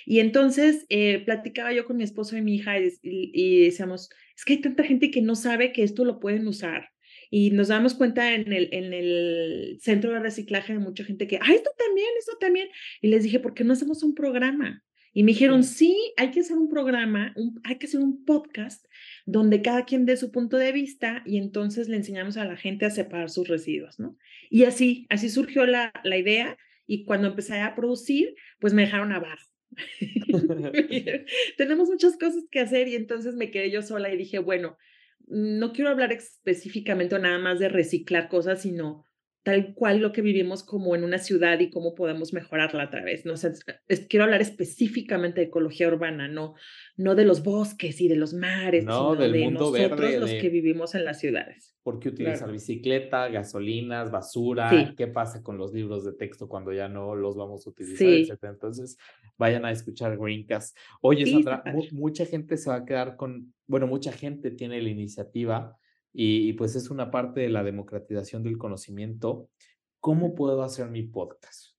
Y 0.07 0.21
entonces 0.21 0.87
eh, 0.91 1.23
platicaba 1.25 1.73
yo 1.73 1.87
con 1.87 1.97
mi 1.97 2.05
esposo 2.05 2.37
y 2.37 2.43
mi 2.43 2.55
hija 2.55 2.77
y, 3.03 3.65
decíamos, 3.65 4.11
es 4.37 4.45
que 4.45 4.55
hay 4.55 4.61
tanta 4.61 4.85
gente 4.85 5.11
que 5.11 5.23
no 5.23 5.35
sabe 5.35 5.73
que 5.73 5.83
esto 5.83 6.05
lo 6.05 6.21
pueden 6.21 6.47
usar. 6.47 6.91
Y 7.33 7.51
nos 7.51 7.67
damos 7.67 7.95
cuenta 7.95 8.33
en 8.35 8.53
el, 8.53 8.69
en 8.73 8.93
el 8.93 9.79
centro 9.81 10.13
de 10.13 10.21
reciclaje 10.21 10.73
de 10.73 10.79
mucha 10.79 11.03
gente 11.05 11.27
que, 11.27 11.37
ah, 11.37 11.53
esto 11.53 11.71
también, 11.77 12.09
esto 12.17 12.39
también. 12.39 12.69
Y 13.03 13.09
les 13.09 13.25
dije, 13.25 13.41
¿por 13.41 13.55
qué 13.55 13.65
no 13.65 13.73
hacemos 13.73 14.05
un 14.05 14.15
programa? 14.15 14.85
Y 15.13 15.25
me 15.25 15.33
dijeron, 15.33 15.65
sí, 15.65 15.97
hay 16.17 16.31
que 16.31 16.41
hacer 16.41 16.57
un 16.57 16.69
programa, 16.69 17.35
hay 17.65 17.79
que 17.79 17.87
hacer 17.87 18.01
un 18.01 18.25
podcast 18.25 18.85
donde 19.27 19.63
cada 19.63 19.85
quien 19.85 20.07
dé 20.07 20.17
su 20.17 20.31
punto 20.31 20.57
de 20.57 20.73
vista 20.73 21.23
y 21.27 21.39
entonces 21.39 21.89
le 21.89 21.97
enseñamos 21.97 22.37
a 22.37 22.45
la 22.45 22.57
gente 22.57 22.87
a 22.87 22.91
separar 22.91 23.31
sus 23.31 23.49
residuos, 23.49 23.99
¿no? 23.99 24.17
Y 24.51 24.65
así, 24.65 25.07
así 25.11 25.29
surgió 25.29 25.67
la, 25.67 25.93
la 26.05 26.17
idea 26.17 26.57
y 26.87 27.05
cuando 27.05 27.29
empecé 27.29 27.61
a 27.61 27.75
producir, 27.75 28.35
pues 28.59 28.75
me 28.75 28.83
dejaron 28.83 29.13
abajo. 29.13 29.47
Tenemos 31.57 31.89
muchas 31.89 32.17
cosas 32.17 32.45
que 32.51 32.61
hacer 32.61 32.89
y 32.89 32.97
entonces 32.97 33.35
me 33.35 33.51
quedé 33.51 33.71
yo 33.71 33.83
sola 33.83 34.13
y 34.13 34.17
dije, 34.17 34.39
bueno, 34.39 34.77
no 35.27 35.73
quiero 35.73 35.91
hablar 35.91 36.13
específicamente 36.13 37.19
nada 37.19 37.39
más 37.39 37.59
de 37.59 37.69
reciclar 37.69 38.29
cosas, 38.29 38.63
sino 38.63 39.05
tal 39.43 39.75
cual 39.75 40.01
lo 40.01 40.13
que 40.13 40.21
vivimos 40.21 40.63
como 40.63 40.95
en 40.95 41.03
una 41.03 41.19
ciudad 41.19 41.59
y 41.61 41.71
cómo 41.71 41.95
podemos 41.95 42.33
mejorarla 42.33 42.85
a 42.85 42.91
través. 42.91 43.25
No 43.25 43.37
sé, 43.37 43.53
quiero 44.09 44.25
hablar 44.25 44.43
específicamente 44.43 45.41
de 45.41 45.47
ecología 45.47 45.89
urbana, 45.89 46.29
no, 46.29 46.55
no 46.97 47.15
de 47.15 47.25
los 47.25 47.43
bosques 47.43 48.01
y 48.01 48.09
de 48.09 48.17
los 48.17 48.35
mares, 48.35 48.85
no, 48.85 49.17
del 49.17 49.33
de 49.33 49.45
mundo 49.45 49.61
nosotros 49.71 50.01
verde, 50.01 50.21
los 50.21 50.31
que 50.31 50.51
vivimos 50.51 50.95
en 50.95 51.07
las 51.07 51.21
ciudades. 51.21 51.75
¿Por 51.83 51.99
qué 51.99 52.11
utilizar 52.11 52.53
bicicleta, 52.53 53.29
gasolinas, 53.29 54.11
basura? 54.11 54.95
¿Qué 54.95 55.07
pasa 55.07 55.43
con 55.43 55.57
los 55.57 55.73
libros 55.73 56.05
de 56.05 56.13
texto 56.13 56.47
cuando 56.47 56.73
ya 56.73 56.89
no 56.89 57.15
los 57.15 57.37
vamos 57.37 57.67
a 57.67 57.71
utilizar, 57.71 58.07
etcétera? 58.07 58.53
Entonces, 58.53 58.99
vayan 59.39 59.65
a 59.65 59.73
escuchar 59.73 60.19
Greencast. 60.19 60.77
Oye, 61.01 61.25
Sandra, 61.25 61.65
mucha 61.93 62.27
gente 62.27 62.59
se 62.59 62.69
va 62.69 62.77
a 62.77 62.85
quedar 62.85 63.17
con, 63.17 63.55
bueno, 63.67 63.87
mucha 63.87 64.13
gente 64.13 64.51
tiene 64.51 64.83
la 64.83 64.91
iniciativa 64.91 65.79
y, 66.13 66.53
pues 66.55 66.75
es 66.75 66.91
una 66.91 67.11
parte 67.11 67.41
de 67.41 67.49
la 67.49 67.63
democratización 67.63 68.43
del 68.43 68.59
conocimiento. 68.59 69.49
¿Cómo 70.01 70.35
puedo 70.35 70.63
hacer 70.63 70.89
mi 70.91 71.03
podcast? 71.03 71.77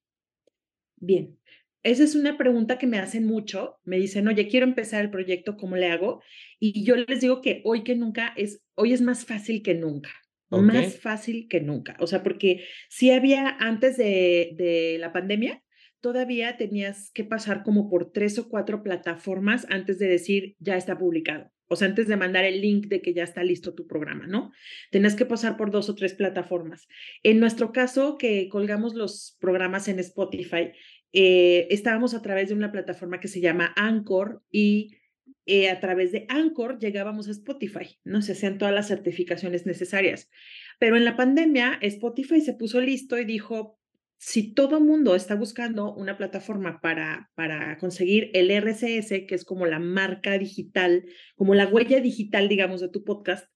Bien, 0.98 1.38
esa 1.84 2.04
es 2.04 2.16
una 2.16 2.38
pregunta 2.38 2.78
que 2.78 2.88
me 2.88 3.00
hacen 3.00 3.26
mucho. 3.26 3.80
Me 3.84 3.98
dicen, 3.98 4.28
oye, 4.28 4.48
quiero 4.48 4.66
empezar 4.66 5.02
el 5.02 5.12
proyecto, 5.12 5.58
¿cómo 5.58 5.76
le 5.76 5.88
hago? 5.88 6.22
Y 6.60 6.86
yo 6.86 6.96
les 6.96 7.20
digo 7.20 7.42
que 7.42 7.62
hoy 7.66 7.84
que 7.84 7.96
nunca 7.96 8.34
es, 8.38 8.64
hoy 8.76 8.94
es 8.94 9.02
más 9.02 9.26
fácil 9.26 9.64
que 9.64 9.74
nunca. 9.74 10.12
Más 10.50 11.00
fácil 11.00 11.48
que 11.50 11.62
nunca. 11.62 11.96
O 12.00 12.08
sea, 12.08 12.24
porque 12.24 12.66
si 12.90 13.12
había 13.12 13.56
antes 13.60 13.96
de, 13.96 14.52
de 14.56 14.98
la 15.00 15.14
pandemia, 15.14 15.64
todavía 16.02 16.58
tenías 16.58 17.10
que 17.14 17.24
pasar 17.24 17.64
como 17.64 17.90
por 17.90 18.12
tres 18.12 18.38
o 18.38 18.50
cuatro 18.50 18.84
plataformas 18.84 19.66
antes 19.70 19.98
de 19.98 20.08
decir, 20.08 20.56
ya 20.60 20.76
está 20.76 20.98
publicado 20.98 21.52
o 21.72 21.76
sea, 21.78 21.88
antes 21.88 22.08
de 22.08 22.18
mandar 22.18 22.44
el 22.44 22.60
link 22.60 22.88
de 22.88 23.02
que 23.02 23.14
ya 23.14 23.24
está 23.24 23.44
listo 23.44 23.74
tu 23.74 23.88
programa, 23.88 24.28
¿no? 24.28 24.52
Tenés 24.92 25.16
que 25.16 25.26
pasar 25.26 25.56
por 25.56 25.72
dos 25.72 25.90
o 25.90 25.96
tres 25.96 26.14
plataformas. 26.14 26.88
En 27.24 27.40
nuestro 27.40 27.72
caso, 27.72 28.18
que 28.18 28.50
colgamos 28.50 28.94
los 28.94 29.38
programas 29.40 29.88
en 29.88 30.00
Spotify, 30.00 30.72
eh, 31.14 31.68
estábamos 31.70 32.14
a 32.14 32.22
través 32.22 32.50
de 32.50 32.56
una 32.56 32.72
plataforma 32.72 33.22
que 33.22 33.30
se 33.30 33.40
llama 33.40 33.74
Anchor 33.78 34.44
y 34.52 34.98
eh, 35.46 35.70
a 35.70 35.80
través 35.80 36.12
de 36.12 36.26
Anchor 36.28 36.78
llegábamos 36.78 37.28
a 37.28 37.32
Spotify, 37.32 37.98
¿no? 38.04 38.22
Se 38.22 38.34
hacían 38.34 38.58
todas 38.58 38.74
las 38.74 38.90
certificaciones 38.90 39.66
necesarias. 39.66 40.30
Pero 40.78 40.98
en 40.98 41.06
la 41.06 41.16
pandemia, 41.16 41.80
Spotify 41.82 42.42
se 42.42 42.54
puso 42.54 42.82
listo 42.82 43.18
y 43.18 43.26
dijo, 43.26 43.81
si 44.24 44.54
todo 44.54 44.80
mundo 44.80 45.16
está 45.16 45.34
buscando 45.34 45.96
una 45.96 46.16
plataforma 46.16 46.80
para, 46.80 47.32
para 47.34 47.80
conseguir 47.80 48.30
el 48.36 48.52
RCS, 48.52 49.26
que 49.26 49.34
es 49.34 49.44
como 49.44 49.66
la 49.66 49.80
marca 49.80 50.38
digital, 50.38 51.06
como 51.36 51.56
la 51.56 51.68
huella 51.68 52.00
digital, 52.02 52.48
digamos, 52.48 52.82
de 52.82 52.90
tu 52.90 53.04
podcast, 53.04 53.50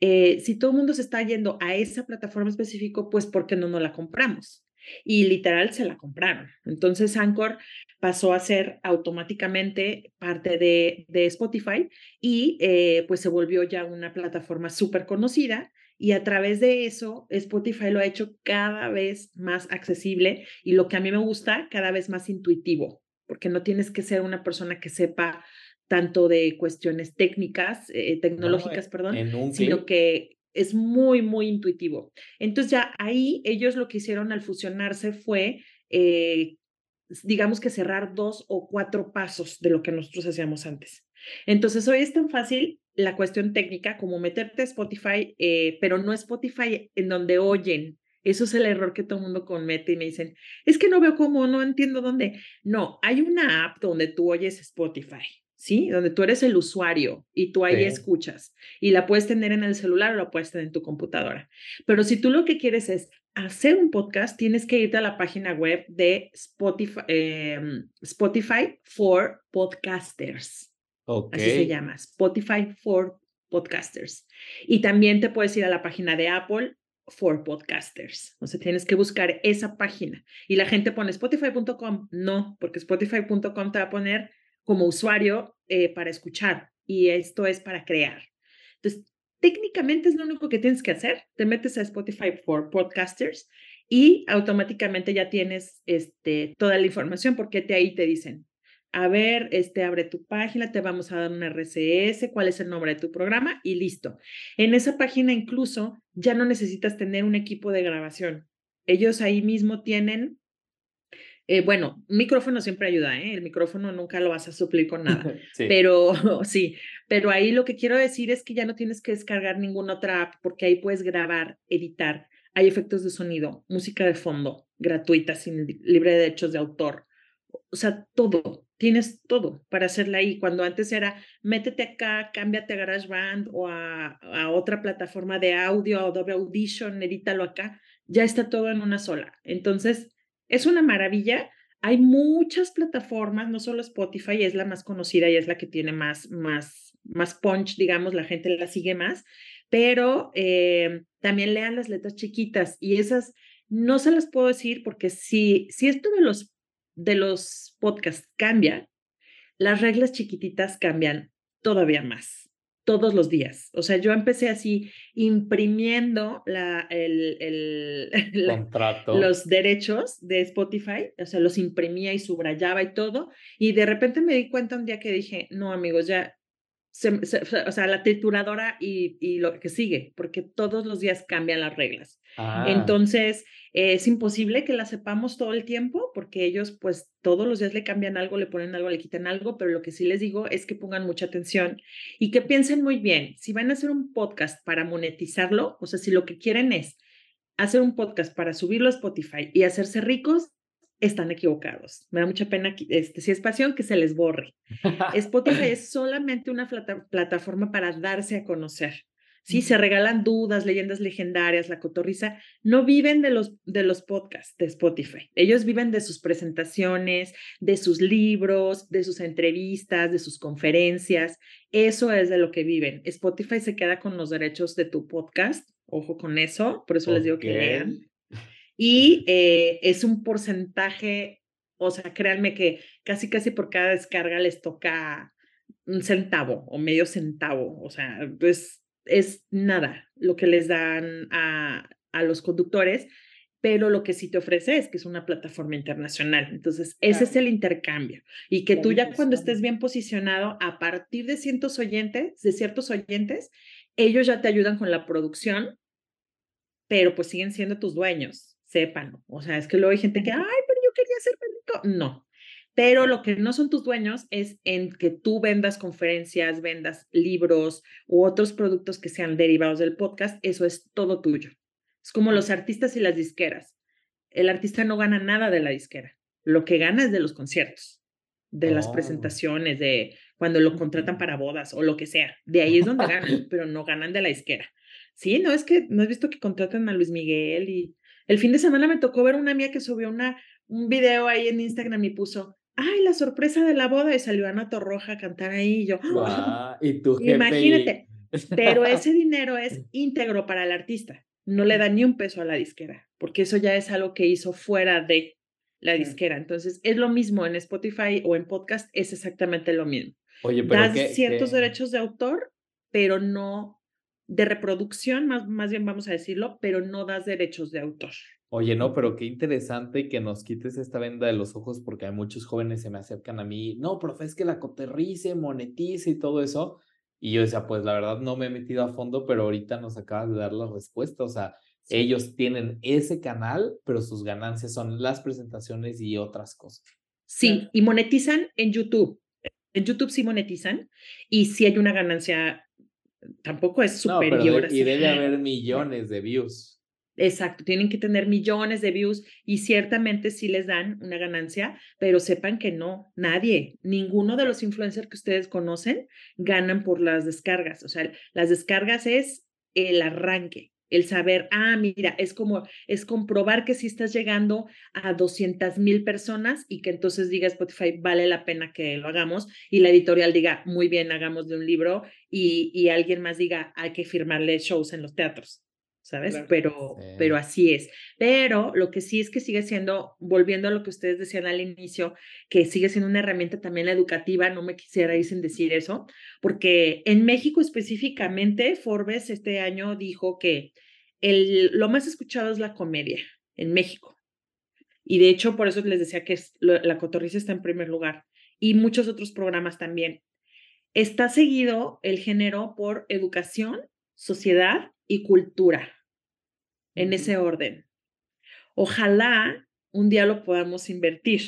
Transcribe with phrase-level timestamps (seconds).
[0.00, 3.54] eh, si todo el mundo se está yendo a esa plataforma específica, pues ¿por qué
[3.54, 4.66] no nos la compramos?
[5.04, 6.48] Y literal se la compraron.
[6.64, 7.58] Entonces Anchor
[8.00, 11.88] pasó a ser automáticamente parte de, de Spotify
[12.20, 17.26] y eh, pues se volvió ya una plataforma súper conocida y a través de eso,
[17.28, 21.68] Spotify lo ha hecho cada vez más accesible y lo que a mí me gusta,
[21.70, 25.44] cada vez más intuitivo, porque no tienes que ser una persona que sepa
[25.88, 32.12] tanto de cuestiones técnicas, eh, tecnológicas, perdón, sino que es muy, muy intuitivo.
[32.38, 36.58] Entonces ya ahí ellos lo que hicieron al fusionarse fue eh,
[37.22, 41.06] digamos que cerrar dos o cuatro pasos de lo que nosotros hacíamos antes.
[41.46, 46.12] Entonces, hoy es tan fácil la cuestión técnica como meterte a Spotify, eh, pero no
[46.12, 47.96] Spotify en donde oyen.
[48.24, 50.34] Eso es el error que todo el mundo comete y me dicen,
[50.64, 52.40] es que no veo cómo, no entiendo dónde.
[52.64, 55.22] No, hay una app donde tú oyes Spotify.
[55.54, 55.88] ¿sí?
[55.90, 59.74] Donde tú eres el usuario y tú ahí escuchas y la puedes tener en el
[59.74, 61.48] celular o la puedes tener en tu computadora.
[61.84, 65.18] Pero si tú lo que quieres es hacer un podcast, tienes que irte a la
[65.18, 70.72] página web de Spotify, em, Spotify for Podcasters.
[71.32, 73.18] Así se llama, Spotify for
[73.48, 74.26] Podcasters.
[74.66, 78.36] Y también te puedes ir a la página de Apple for podcasters.
[78.40, 80.24] O sea, tienes que buscar esa página.
[80.46, 82.08] Y la gente pone spotify.com.
[82.10, 84.30] No, porque spotify.com te va a poner
[84.64, 88.22] como usuario eh, para escuchar y esto es para crear.
[88.76, 91.22] Entonces, técnicamente es lo único que tienes que hacer.
[91.36, 93.48] Te metes a Spotify for Podcasters
[93.88, 98.46] y automáticamente ya tienes este, toda la información porque te, ahí te dicen,
[98.92, 102.68] a ver, este, abre tu página, te vamos a dar un RCS, cuál es el
[102.68, 104.18] nombre de tu programa y listo.
[104.56, 108.48] En esa página incluso ya no necesitas tener un equipo de grabación.
[108.86, 110.38] Ellos ahí mismo tienen
[111.50, 113.32] eh, bueno, micrófono siempre ayuda, ¿eh?
[113.32, 115.34] El micrófono nunca lo vas a suplir con nada.
[115.56, 116.12] Pero
[116.44, 116.76] sí,
[117.08, 120.20] pero ahí lo que quiero decir es que ya no tienes que descargar ninguna otra
[120.20, 122.28] app porque ahí puedes grabar, editar.
[122.52, 127.06] Hay efectos de sonido, música de fondo, gratuita, sin libre de derechos de autor.
[127.70, 130.38] O sea, todo, tienes todo para hacerla ahí.
[130.38, 136.00] Cuando antes era, métete acá, cámbiate a GarageBand o a, a otra plataforma de audio,
[136.00, 139.34] Adobe Audition, edítalo acá, ya está todo en una sola.
[139.44, 140.16] Entonces,
[140.48, 141.50] es una maravilla.
[141.80, 145.92] Hay muchas plataformas, no solo Spotify es la más conocida y es la que tiene
[145.92, 149.24] más, más, más punch, digamos, la gente la sigue más,
[149.70, 153.32] pero eh, también lean las letras chiquitas y esas
[153.68, 156.52] no se las puedo decir porque si, si esto de los,
[156.98, 158.88] de los podcasts cambia,
[159.56, 161.30] las reglas chiquititas cambian
[161.62, 162.50] todavía más
[162.84, 163.68] todos los días.
[163.74, 168.10] O sea, yo empecé así imprimiendo la, el, el,
[169.06, 174.22] los derechos de Spotify, o sea, los imprimía y subrayaba y todo, y de repente
[174.22, 176.37] me di cuenta un día que dije, no amigos, ya,
[177.66, 181.76] o sea, la trituradora y, y, lo que sigue, porque todos los días cambian las
[181.76, 182.20] reglas.
[182.36, 182.66] Ah.
[182.68, 187.74] Entonces, es imposible que la sepamos todo el tiempo porque ellos pues todos los días
[187.74, 190.46] le cambian algo, le ponen algo, le quitan algo, pero lo que sí les digo
[190.48, 191.80] es que pongan mucha atención
[192.18, 195.98] y que piensen muy bien, si van a hacer un podcast para monetizarlo, o sea,
[195.98, 196.96] si lo que quieren es
[197.56, 200.50] hacer un podcast para subirlo a Spotify y hacerse ricos,
[201.00, 202.06] están equivocados.
[202.10, 204.54] Me da mucha pena, este, si es pasión, que se les borre.
[205.14, 206.68] Spotify es solamente una
[207.10, 209.04] plataforma para darse a conocer.
[209.48, 212.38] Sí, se regalan dudas, leyendas legendarias, la cotorriza.
[212.62, 215.30] No viven de los, de los podcasts de Spotify.
[215.34, 221.38] Ellos viven de sus presentaciones, de sus libros, de sus entrevistas, de sus conferencias.
[221.72, 223.00] Eso es de lo que viven.
[223.06, 225.66] Spotify se queda con los derechos de tu podcast.
[225.86, 226.84] Ojo con eso.
[226.86, 228.00] Por eso les digo que lean.
[228.78, 231.42] Y eh, es un porcentaje,
[231.76, 235.34] o sea, créanme que casi, casi por cada descarga les toca
[235.84, 237.82] un centavo o medio centavo.
[237.82, 243.08] O sea, pues es nada lo que les dan a, a los conductores,
[243.60, 246.48] pero lo que sí te ofrece es que es una plataforma internacional.
[246.52, 248.22] Entonces, ese es el intercambio.
[248.48, 252.90] Y que tú ya cuando estés bien posicionado, a partir de ciertos oyentes, de ciertos
[252.90, 253.50] oyentes,
[253.96, 255.76] ellos ya te ayudan con la producción,
[256.86, 259.22] pero pues siguen siendo tus dueños, sépanlo.
[259.26, 261.80] O sea, es que luego hay gente que, ay, pero yo quería ser rico.
[261.84, 262.28] No,
[262.78, 267.82] pero lo que no son tus dueños es en que tú vendas conferencias, vendas libros
[268.06, 271.50] u otros productos que sean derivados del podcast, eso es todo tuyo.
[272.04, 273.74] Es como los artistas y las disqueras.
[274.30, 276.16] El artista no gana nada de la disquera.
[276.44, 278.00] Lo que gana es de los conciertos,
[278.52, 278.92] de las oh.
[278.92, 282.36] presentaciones, de cuando lo contratan para bodas o lo que sea.
[282.44, 284.70] De ahí es donde ganan, pero no ganan de la disquera.
[285.16, 287.96] Sí, no es que no has visto que contratan a Luis Miguel y
[288.28, 291.48] el fin de semana me tocó ver una amiga que subió una, un video ahí
[291.48, 295.18] en Instagram y puso, ay, la sorpresa de la boda y salió Ana Torroja a
[295.18, 295.98] cantar ahí y yo,
[296.80, 297.02] y
[297.32, 298.06] imagínate,
[298.54, 302.44] pero ese dinero es íntegro para el artista, no le da ni un peso a
[302.44, 305.38] la disquera, porque eso ya es algo que hizo fuera de
[305.80, 306.36] la disquera.
[306.36, 310.14] Entonces, es lo mismo en Spotify o en podcast, es exactamente lo mismo.
[310.42, 312.52] Oye, pero das ciertos derechos de autor,
[312.90, 313.77] pero no
[314.28, 318.12] de reproducción, más, más bien vamos a decirlo, pero no das derechos de autor.
[318.50, 322.12] Oye, no, pero qué interesante que nos quites esta venda de los ojos porque hay
[322.12, 326.18] muchos jóvenes se me acercan a mí, no, profe, es que la coterrice, monetice y
[326.18, 326.78] todo eso.
[327.20, 329.96] Y yo decía, pues la verdad no me he metido a fondo, pero ahorita nos
[329.98, 331.24] acabas de dar la respuesta.
[331.24, 331.56] O sea,
[331.90, 336.84] Ellos tienen ese canal, pero sus ganancias son las presentaciones y otras cosas.
[337.26, 339.20] Sí, y monetizan en YouTube.
[339.74, 340.90] En YouTube sí monetizan
[341.28, 342.67] y sí hay una ganancia,
[343.42, 344.68] tampoco es superior.
[344.70, 346.78] y debe haber millones de views.
[347.18, 352.20] Exacto, tienen que tener millones de views y ciertamente sí les dan una ganancia, pero
[352.20, 356.06] sepan que no, nadie, ninguno de los influencers que ustedes conocen
[356.36, 357.82] ganan por las descargas.
[357.82, 359.44] O sea, las descargas es
[359.74, 365.14] el arranque, el saber, ah, mira, es como, es comprobar que si estás llegando a
[365.14, 369.80] 200 mil personas y que entonces diga Spotify, vale la pena que lo hagamos y
[369.80, 373.92] la editorial diga, muy bien, hagamos de un libro y, y alguien más diga, hay
[373.92, 375.62] que firmarle shows en los teatros.
[376.08, 376.42] ¿Sabes?
[376.48, 377.90] Pero, pero así es.
[378.16, 381.60] Pero lo que sí es que sigue siendo, volviendo a lo que ustedes decían al
[381.60, 382.14] inicio,
[382.48, 386.06] que sigue siendo una herramienta también educativa, no me quisiera ir sin decir eso,
[386.40, 390.72] porque en México específicamente, Forbes este año dijo que
[391.20, 393.18] el, lo más escuchado es la comedia
[393.56, 394.16] en México.
[395.04, 398.24] Y de hecho, por eso les decía que la cotorriza está en primer lugar
[398.58, 400.22] y muchos otros programas también.
[400.94, 403.78] Está seguido el género por educación,
[404.14, 405.97] sociedad y cultura
[406.94, 407.86] en ese orden.
[408.74, 411.42] Ojalá un día lo podamos invertir.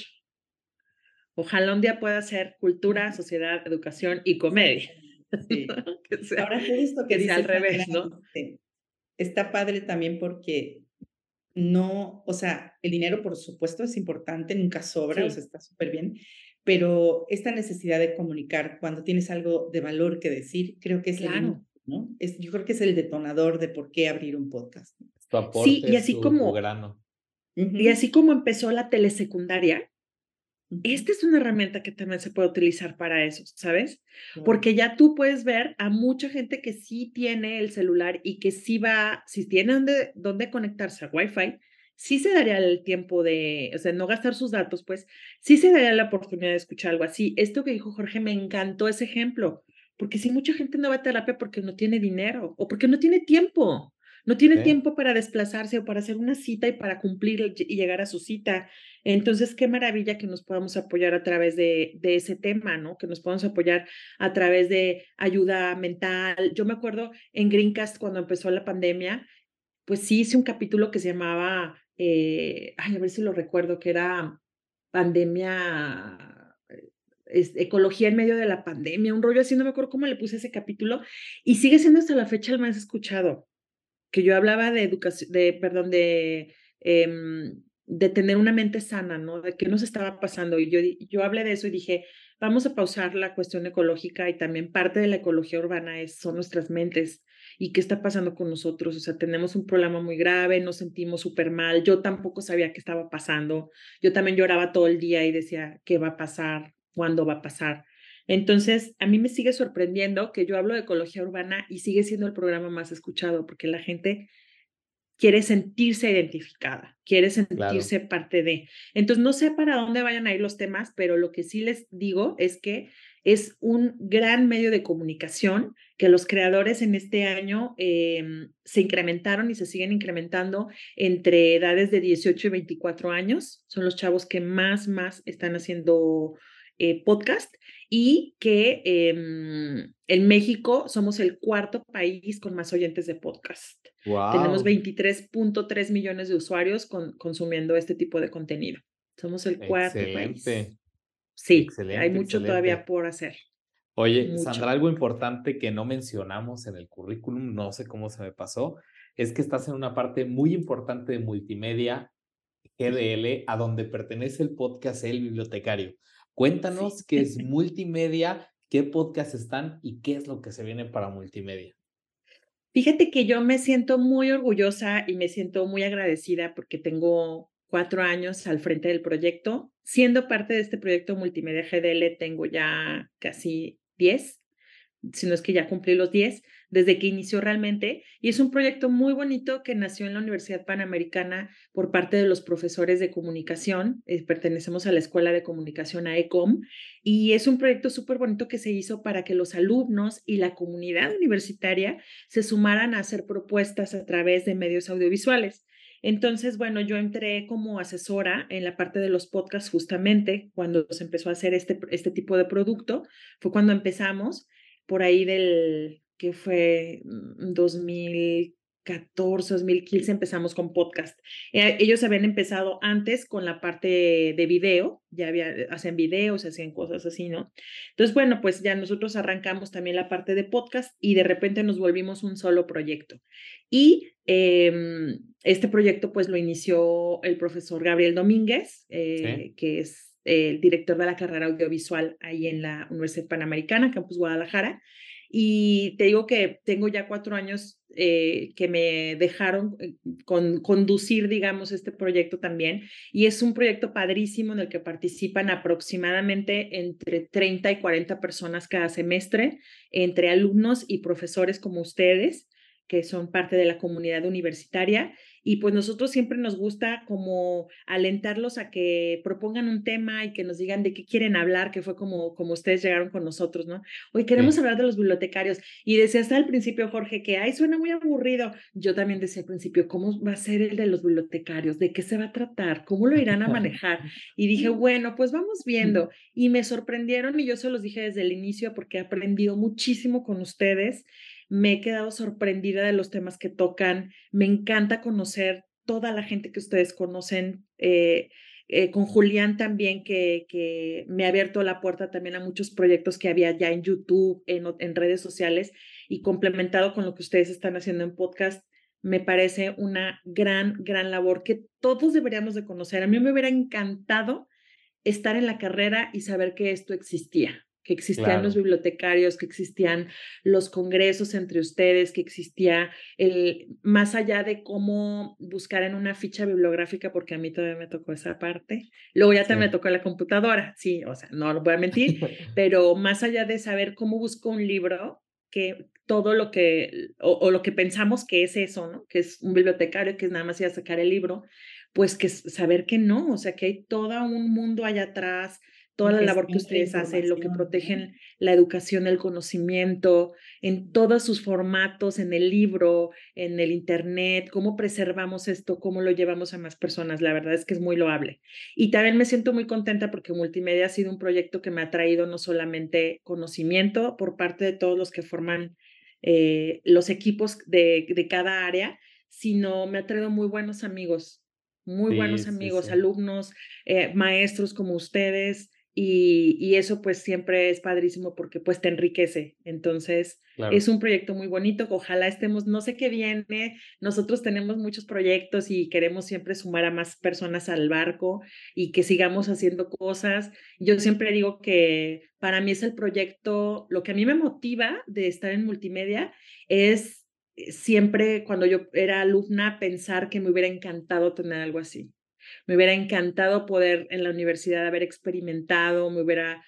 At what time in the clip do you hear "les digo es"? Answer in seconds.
121.62-122.60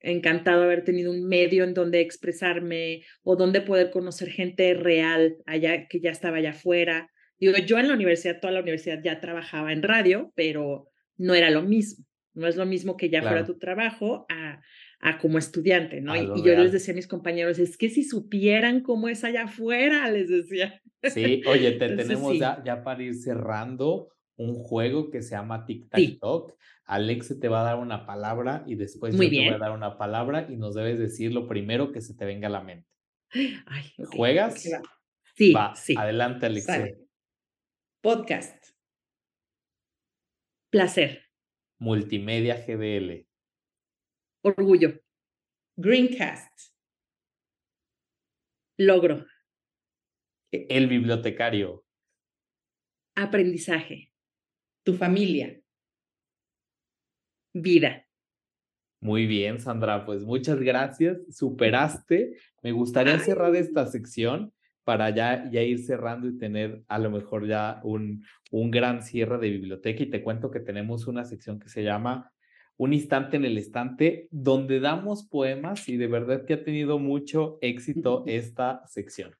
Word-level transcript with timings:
encantado 0.00 0.62
haber 0.62 0.84
tenido 0.84 1.10
un 1.10 1.26
medio 1.26 1.64
en 1.64 1.74
donde 1.74 2.00
expresarme 2.00 3.04
o 3.22 3.36
donde 3.36 3.60
poder 3.60 3.90
conocer 3.90 4.30
gente 4.30 4.74
real 4.74 5.36
allá 5.46 5.88
que 5.88 6.00
ya 6.00 6.10
estaba 6.10 6.38
allá 6.38 6.50
afuera. 6.50 7.10
Digo, 7.38 7.56
yo 7.58 7.78
en 7.78 7.88
la 7.88 7.94
universidad, 7.94 8.40
toda 8.40 8.52
la 8.52 8.60
universidad 8.60 9.00
ya 9.02 9.20
trabajaba 9.20 9.72
en 9.72 9.82
radio, 9.82 10.32
pero 10.34 10.88
no 11.16 11.34
era 11.34 11.50
lo 11.50 11.62
mismo. 11.62 12.04
No 12.34 12.48
es 12.48 12.56
lo 12.56 12.66
mismo 12.66 12.96
que 12.96 13.10
ya 13.10 13.22
fuera 13.22 13.44
tu 13.44 13.58
trabajo 13.58 14.26
a, 14.28 14.60
a 14.98 15.18
como 15.18 15.38
estudiante, 15.38 16.00
¿no? 16.00 16.16
Y, 16.16 16.42
yo 16.42 16.56
les 16.56 16.72
decía 16.72 16.92
a 16.92 16.96
mis 16.96 17.06
compañeros, 17.06 17.58
es 17.58 17.76
que 17.76 17.90
si 17.90 18.02
supieran 18.02 18.80
cómo 18.80 19.08
es 19.08 19.22
allá 19.22 19.44
afuera, 19.44 20.08
les 20.10 20.28
decía. 20.28 20.80
Sí, 21.02 21.42
oye, 21.46 21.72
te 21.72 21.94
tenemos 21.94 22.38
Ya, 22.38 22.62
ya 22.64 22.82
para 22.82 23.02
ir 23.02 23.14
cerrando 23.14 24.08
un 24.36 24.54
juego 24.54 25.10
que 25.10 25.22
se 25.22 25.30
llama 25.30 25.64
Tic 25.64 25.88
Tac 25.88 26.18
Talk. 26.20 26.54
Alex 26.84 27.40
te 27.40 27.48
va 27.48 27.62
a 27.62 27.64
dar 27.64 27.78
una 27.78 28.06
palabra 28.06 28.64
y 28.66 28.74
después 28.74 29.14
yo 29.14 29.20
te 29.20 29.28
voy 29.28 29.48
a 29.48 29.58
dar 29.58 29.72
una 29.72 29.96
palabra 29.96 30.46
y 30.50 30.56
nos 30.56 30.74
debes 30.74 30.98
decir 30.98 31.32
lo 31.32 31.48
primero 31.48 31.92
que 31.92 32.00
se 32.00 32.14
te 32.14 32.24
venga 32.24 32.48
a 32.48 32.50
la 32.50 32.62
mente. 32.62 32.88
¿Juegas? 34.16 34.62
Sí, 35.34 35.52
va. 35.52 35.74
sí. 35.74 35.94
Adelante, 35.96 36.46
Alex. 36.46 36.66
Podcast. 38.02 38.66
Placer. 40.70 41.24
Multimedia 41.78 42.64
GDL. 42.66 43.26
Orgullo. 44.42 45.00
Greencast. 45.76 46.74
Logro. 48.76 49.24
El 50.50 50.86
bibliotecario. 50.86 51.84
Aprendizaje 53.16 54.13
tu 54.84 54.94
familia. 54.94 55.60
Vida. 57.52 58.06
Muy 59.00 59.26
bien, 59.26 59.60
Sandra, 59.60 60.04
pues 60.06 60.24
muchas 60.24 60.60
gracias. 60.60 61.18
Superaste. 61.30 62.36
Me 62.62 62.72
gustaría 62.72 63.18
cerrar 63.18 63.54
esta 63.54 63.86
sección 63.86 64.52
para 64.84 65.10
ya, 65.10 65.50
ya 65.50 65.62
ir 65.62 65.78
cerrando 65.80 66.28
y 66.28 66.38
tener 66.38 66.82
a 66.88 66.98
lo 66.98 67.10
mejor 67.10 67.46
ya 67.46 67.80
un, 67.84 68.24
un 68.50 68.70
gran 68.70 69.02
cierre 69.02 69.38
de 69.38 69.50
biblioteca. 69.50 70.02
Y 70.02 70.10
te 70.10 70.22
cuento 70.22 70.50
que 70.50 70.60
tenemos 70.60 71.06
una 71.06 71.24
sección 71.24 71.58
que 71.58 71.68
se 71.68 71.82
llama 71.82 72.32
Un 72.76 72.92
instante 72.92 73.36
en 73.36 73.44
el 73.44 73.58
estante, 73.58 74.28
donde 74.30 74.80
damos 74.80 75.24
poemas 75.24 75.88
y 75.88 75.96
de 75.96 76.06
verdad 76.06 76.44
que 76.44 76.54
ha 76.54 76.64
tenido 76.64 76.98
mucho 76.98 77.58
éxito 77.60 78.24
esta 78.26 78.86
sección. 78.86 79.34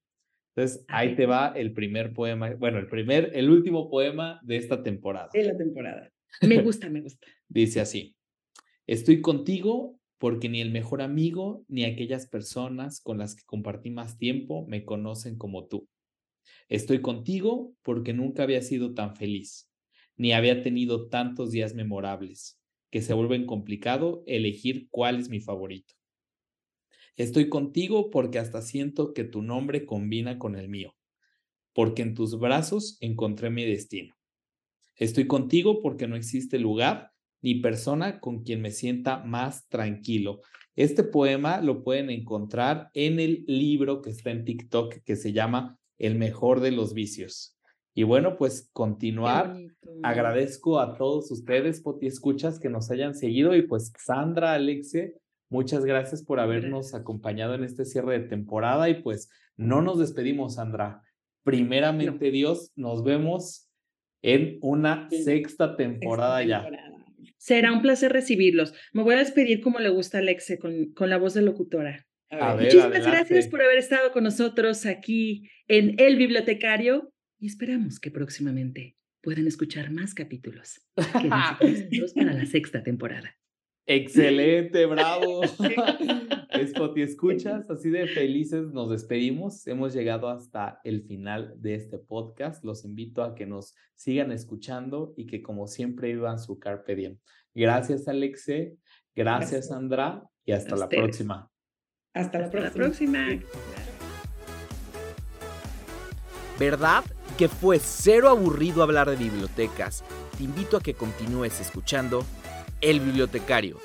Entonces, 0.56 0.84
ahí 0.88 1.16
te 1.16 1.26
va 1.26 1.48
el 1.48 1.72
primer 1.72 2.12
poema, 2.12 2.54
bueno, 2.54 2.78
el 2.78 2.86
primer, 2.86 3.32
el 3.34 3.50
último 3.50 3.90
poema 3.90 4.40
de 4.44 4.56
esta 4.56 4.82
temporada. 4.82 5.28
De 5.32 5.42
la 5.42 5.56
temporada. 5.56 6.12
Me 6.42 6.62
gusta, 6.62 6.88
me 6.88 7.00
gusta. 7.00 7.26
Dice 7.48 7.80
así, 7.80 8.16
estoy 8.86 9.20
contigo 9.20 9.98
porque 10.18 10.48
ni 10.48 10.60
el 10.60 10.70
mejor 10.70 11.02
amigo 11.02 11.64
ni 11.68 11.84
aquellas 11.84 12.26
personas 12.28 13.00
con 13.00 13.18
las 13.18 13.34
que 13.34 13.44
compartí 13.44 13.90
más 13.90 14.16
tiempo 14.16 14.64
me 14.68 14.84
conocen 14.84 15.36
como 15.36 15.66
tú. 15.66 15.88
Estoy 16.68 17.00
contigo 17.00 17.74
porque 17.82 18.12
nunca 18.12 18.44
había 18.44 18.62
sido 18.62 18.94
tan 18.94 19.16
feliz, 19.16 19.70
ni 20.16 20.32
había 20.32 20.62
tenido 20.62 21.08
tantos 21.08 21.50
días 21.50 21.74
memorables, 21.74 22.60
que 22.90 23.02
se 23.02 23.12
vuelven 23.12 23.44
complicado 23.44 24.22
elegir 24.26 24.88
cuál 24.90 25.18
es 25.18 25.28
mi 25.28 25.40
favorito. 25.40 25.94
Estoy 27.16 27.48
contigo 27.48 28.10
porque 28.10 28.38
hasta 28.38 28.60
siento 28.60 29.12
que 29.14 29.24
tu 29.24 29.42
nombre 29.42 29.86
combina 29.86 30.38
con 30.38 30.56
el 30.56 30.68
mío. 30.68 30.94
porque 31.74 32.02
en 32.02 32.14
tus 32.14 32.38
brazos 32.38 32.96
encontré 33.00 33.50
mi 33.50 33.64
destino. 33.64 34.14
Estoy 34.94 35.26
contigo 35.26 35.82
porque 35.82 36.06
no 36.06 36.14
existe 36.14 36.58
lugar 36.58 37.10
ni 37.42 37.56
persona 37.56 38.20
con 38.20 38.44
quien 38.44 38.62
me 38.62 38.70
sienta 38.70 39.24
más 39.24 39.68
tranquilo. 39.68 40.40
Este 40.76 41.02
poema 41.02 41.60
lo 41.60 41.82
pueden 41.82 42.10
encontrar 42.10 42.90
en 42.94 43.18
el 43.18 43.44
libro 43.48 44.02
que 44.02 44.10
está 44.10 44.30
en 44.30 44.44
TikTok 44.44 45.02
que 45.04 45.16
se 45.16 45.32
llama 45.32 45.78
El 45.98 46.14
mejor 46.14 46.60
de 46.60 46.70
los 46.70 46.94
vicios. 46.94 47.58
Y 47.92 48.04
bueno, 48.04 48.36
pues 48.36 48.70
continuar. 48.72 49.56
Agradezco 50.02 50.80
a 50.80 50.96
todos 50.96 51.30
ustedes, 51.30 51.80
Poti 51.80 52.06
Escuchas, 52.06 52.58
que 52.58 52.68
nos 52.68 52.90
hayan 52.90 53.14
seguido 53.14 53.54
y 53.54 53.62
pues 53.62 53.92
Sandra, 53.98 54.54
Alexia, 54.54 55.10
muchas 55.48 55.84
gracias 55.84 56.22
por 56.22 56.40
habernos 56.40 56.94
acompañado 56.94 57.54
en 57.54 57.64
este 57.64 57.84
cierre 57.84 58.18
de 58.18 58.28
temporada 58.28 58.88
y 58.88 59.02
pues 59.02 59.30
no 59.56 59.82
nos 59.82 59.98
despedimos, 59.98 60.54
Sandra. 60.54 61.02
Primeramente 61.42 62.30
Dios, 62.30 62.72
nos 62.76 63.04
vemos 63.04 63.68
en 64.22 64.58
una 64.62 65.08
sexta 65.10 65.76
temporada 65.76 66.42
ya. 66.42 66.66
Será 67.36 67.72
un 67.72 67.82
placer 67.82 68.12
recibirlos. 68.12 68.74
Me 68.92 69.02
voy 69.02 69.14
a 69.14 69.18
despedir 69.18 69.60
como 69.60 69.78
le 69.78 69.90
gusta 69.90 70.18
a 70.18 70.20
Alexe, 70.20 70.58
con, 70.58 70.92
con 70.94 71.10
la 71.10 71.18
voz 71.18 71.34
de 71.34 71.42
locutora. 71.42 72.06
Muchísimas 72.30 73.06
gracias 73.06 73.48
por 73.48 73.62
haber 73.62 73.78
estado 73.78 74.12
con 74.12 74.24
nosotros 74.24 74.86
aquí 74.86 75.50
en 75.68 75.94
El 75.98 76.16
Bibliotecario 76.16 77.12
y 77.38 77.46
esperamos 77.46 78.00
que 78.00 78.10
próximamente 78.10 78.96
puedan 79.22 79.46
escuchar 79.46 79.90
más 79.90 80.14
capítulos. 80.14 80.80
Para 82.14 82.32
la 82.32 82.46
sexta 82.46 82.82
temporada. 82.82 83.36
Excelente, 83.86 84.86
bravo. 84.86 85.42
Spotty 86.66 87.02
escuchas, 87.02 87.68
así 87.68 87.90
de 87.90 88.06
felices 88.06 88.72
nos 88.72 88.90
despedimos. 88.90 89.66
Hemos 89.66 89.92
llegado 89.92 90.28
hasta 90.28 90.80
el 90.84 91.02
final 91.02 91.54
de 91.60 91.74
este 91.74 91.98
podcast. 91.98 92.64
Los 92.64 92.84
invito 92.84 93.22
a 93.22 93.34
que 93.34 93.44
nos 93.46 93.74
sigan 93.94 94.32
escuchando 94.32 95.12
y 95.16 95.26
que 95.26 95.42
como 95.42 95.66
siempre 95.66 96.12
vivan 96.12 96.38
su 96.38 96.58
carpe 96.58 96.94
diem. 96.94 97.18
Gracias, 97.54 98.08
Alexe. 98.08 98.76
Gracias, 99.14 99.68
Sandra. 99.68 100.22
Y 100.44 100.52
hasta 100.52 100.76
la 100.76 100.88
próxima. 100.88 101.50
Hasta 102.14 102.38
la 102.38 102.50
próxima. 102.50 102.68
La 102.68 102.84
próxima. 102.84 103.42
¿Verdad 106.58 107.04
que 107.36 107.48
fue 107.48 107.80
cero 107.80 108.28
aburrido 108.28 108.82
hablar 108.82 109.10
de 109.10 109.16
bibliotecas? 109.16 110.04
Te 110.38 110.44
invito 110.44 110.76
a 110.76 110.80
que 110.80 110.94
continúes 110.94 111.60
escuchando 111.60 112.24
el 112.80 113.00
Bibliotecario 113.00 113.78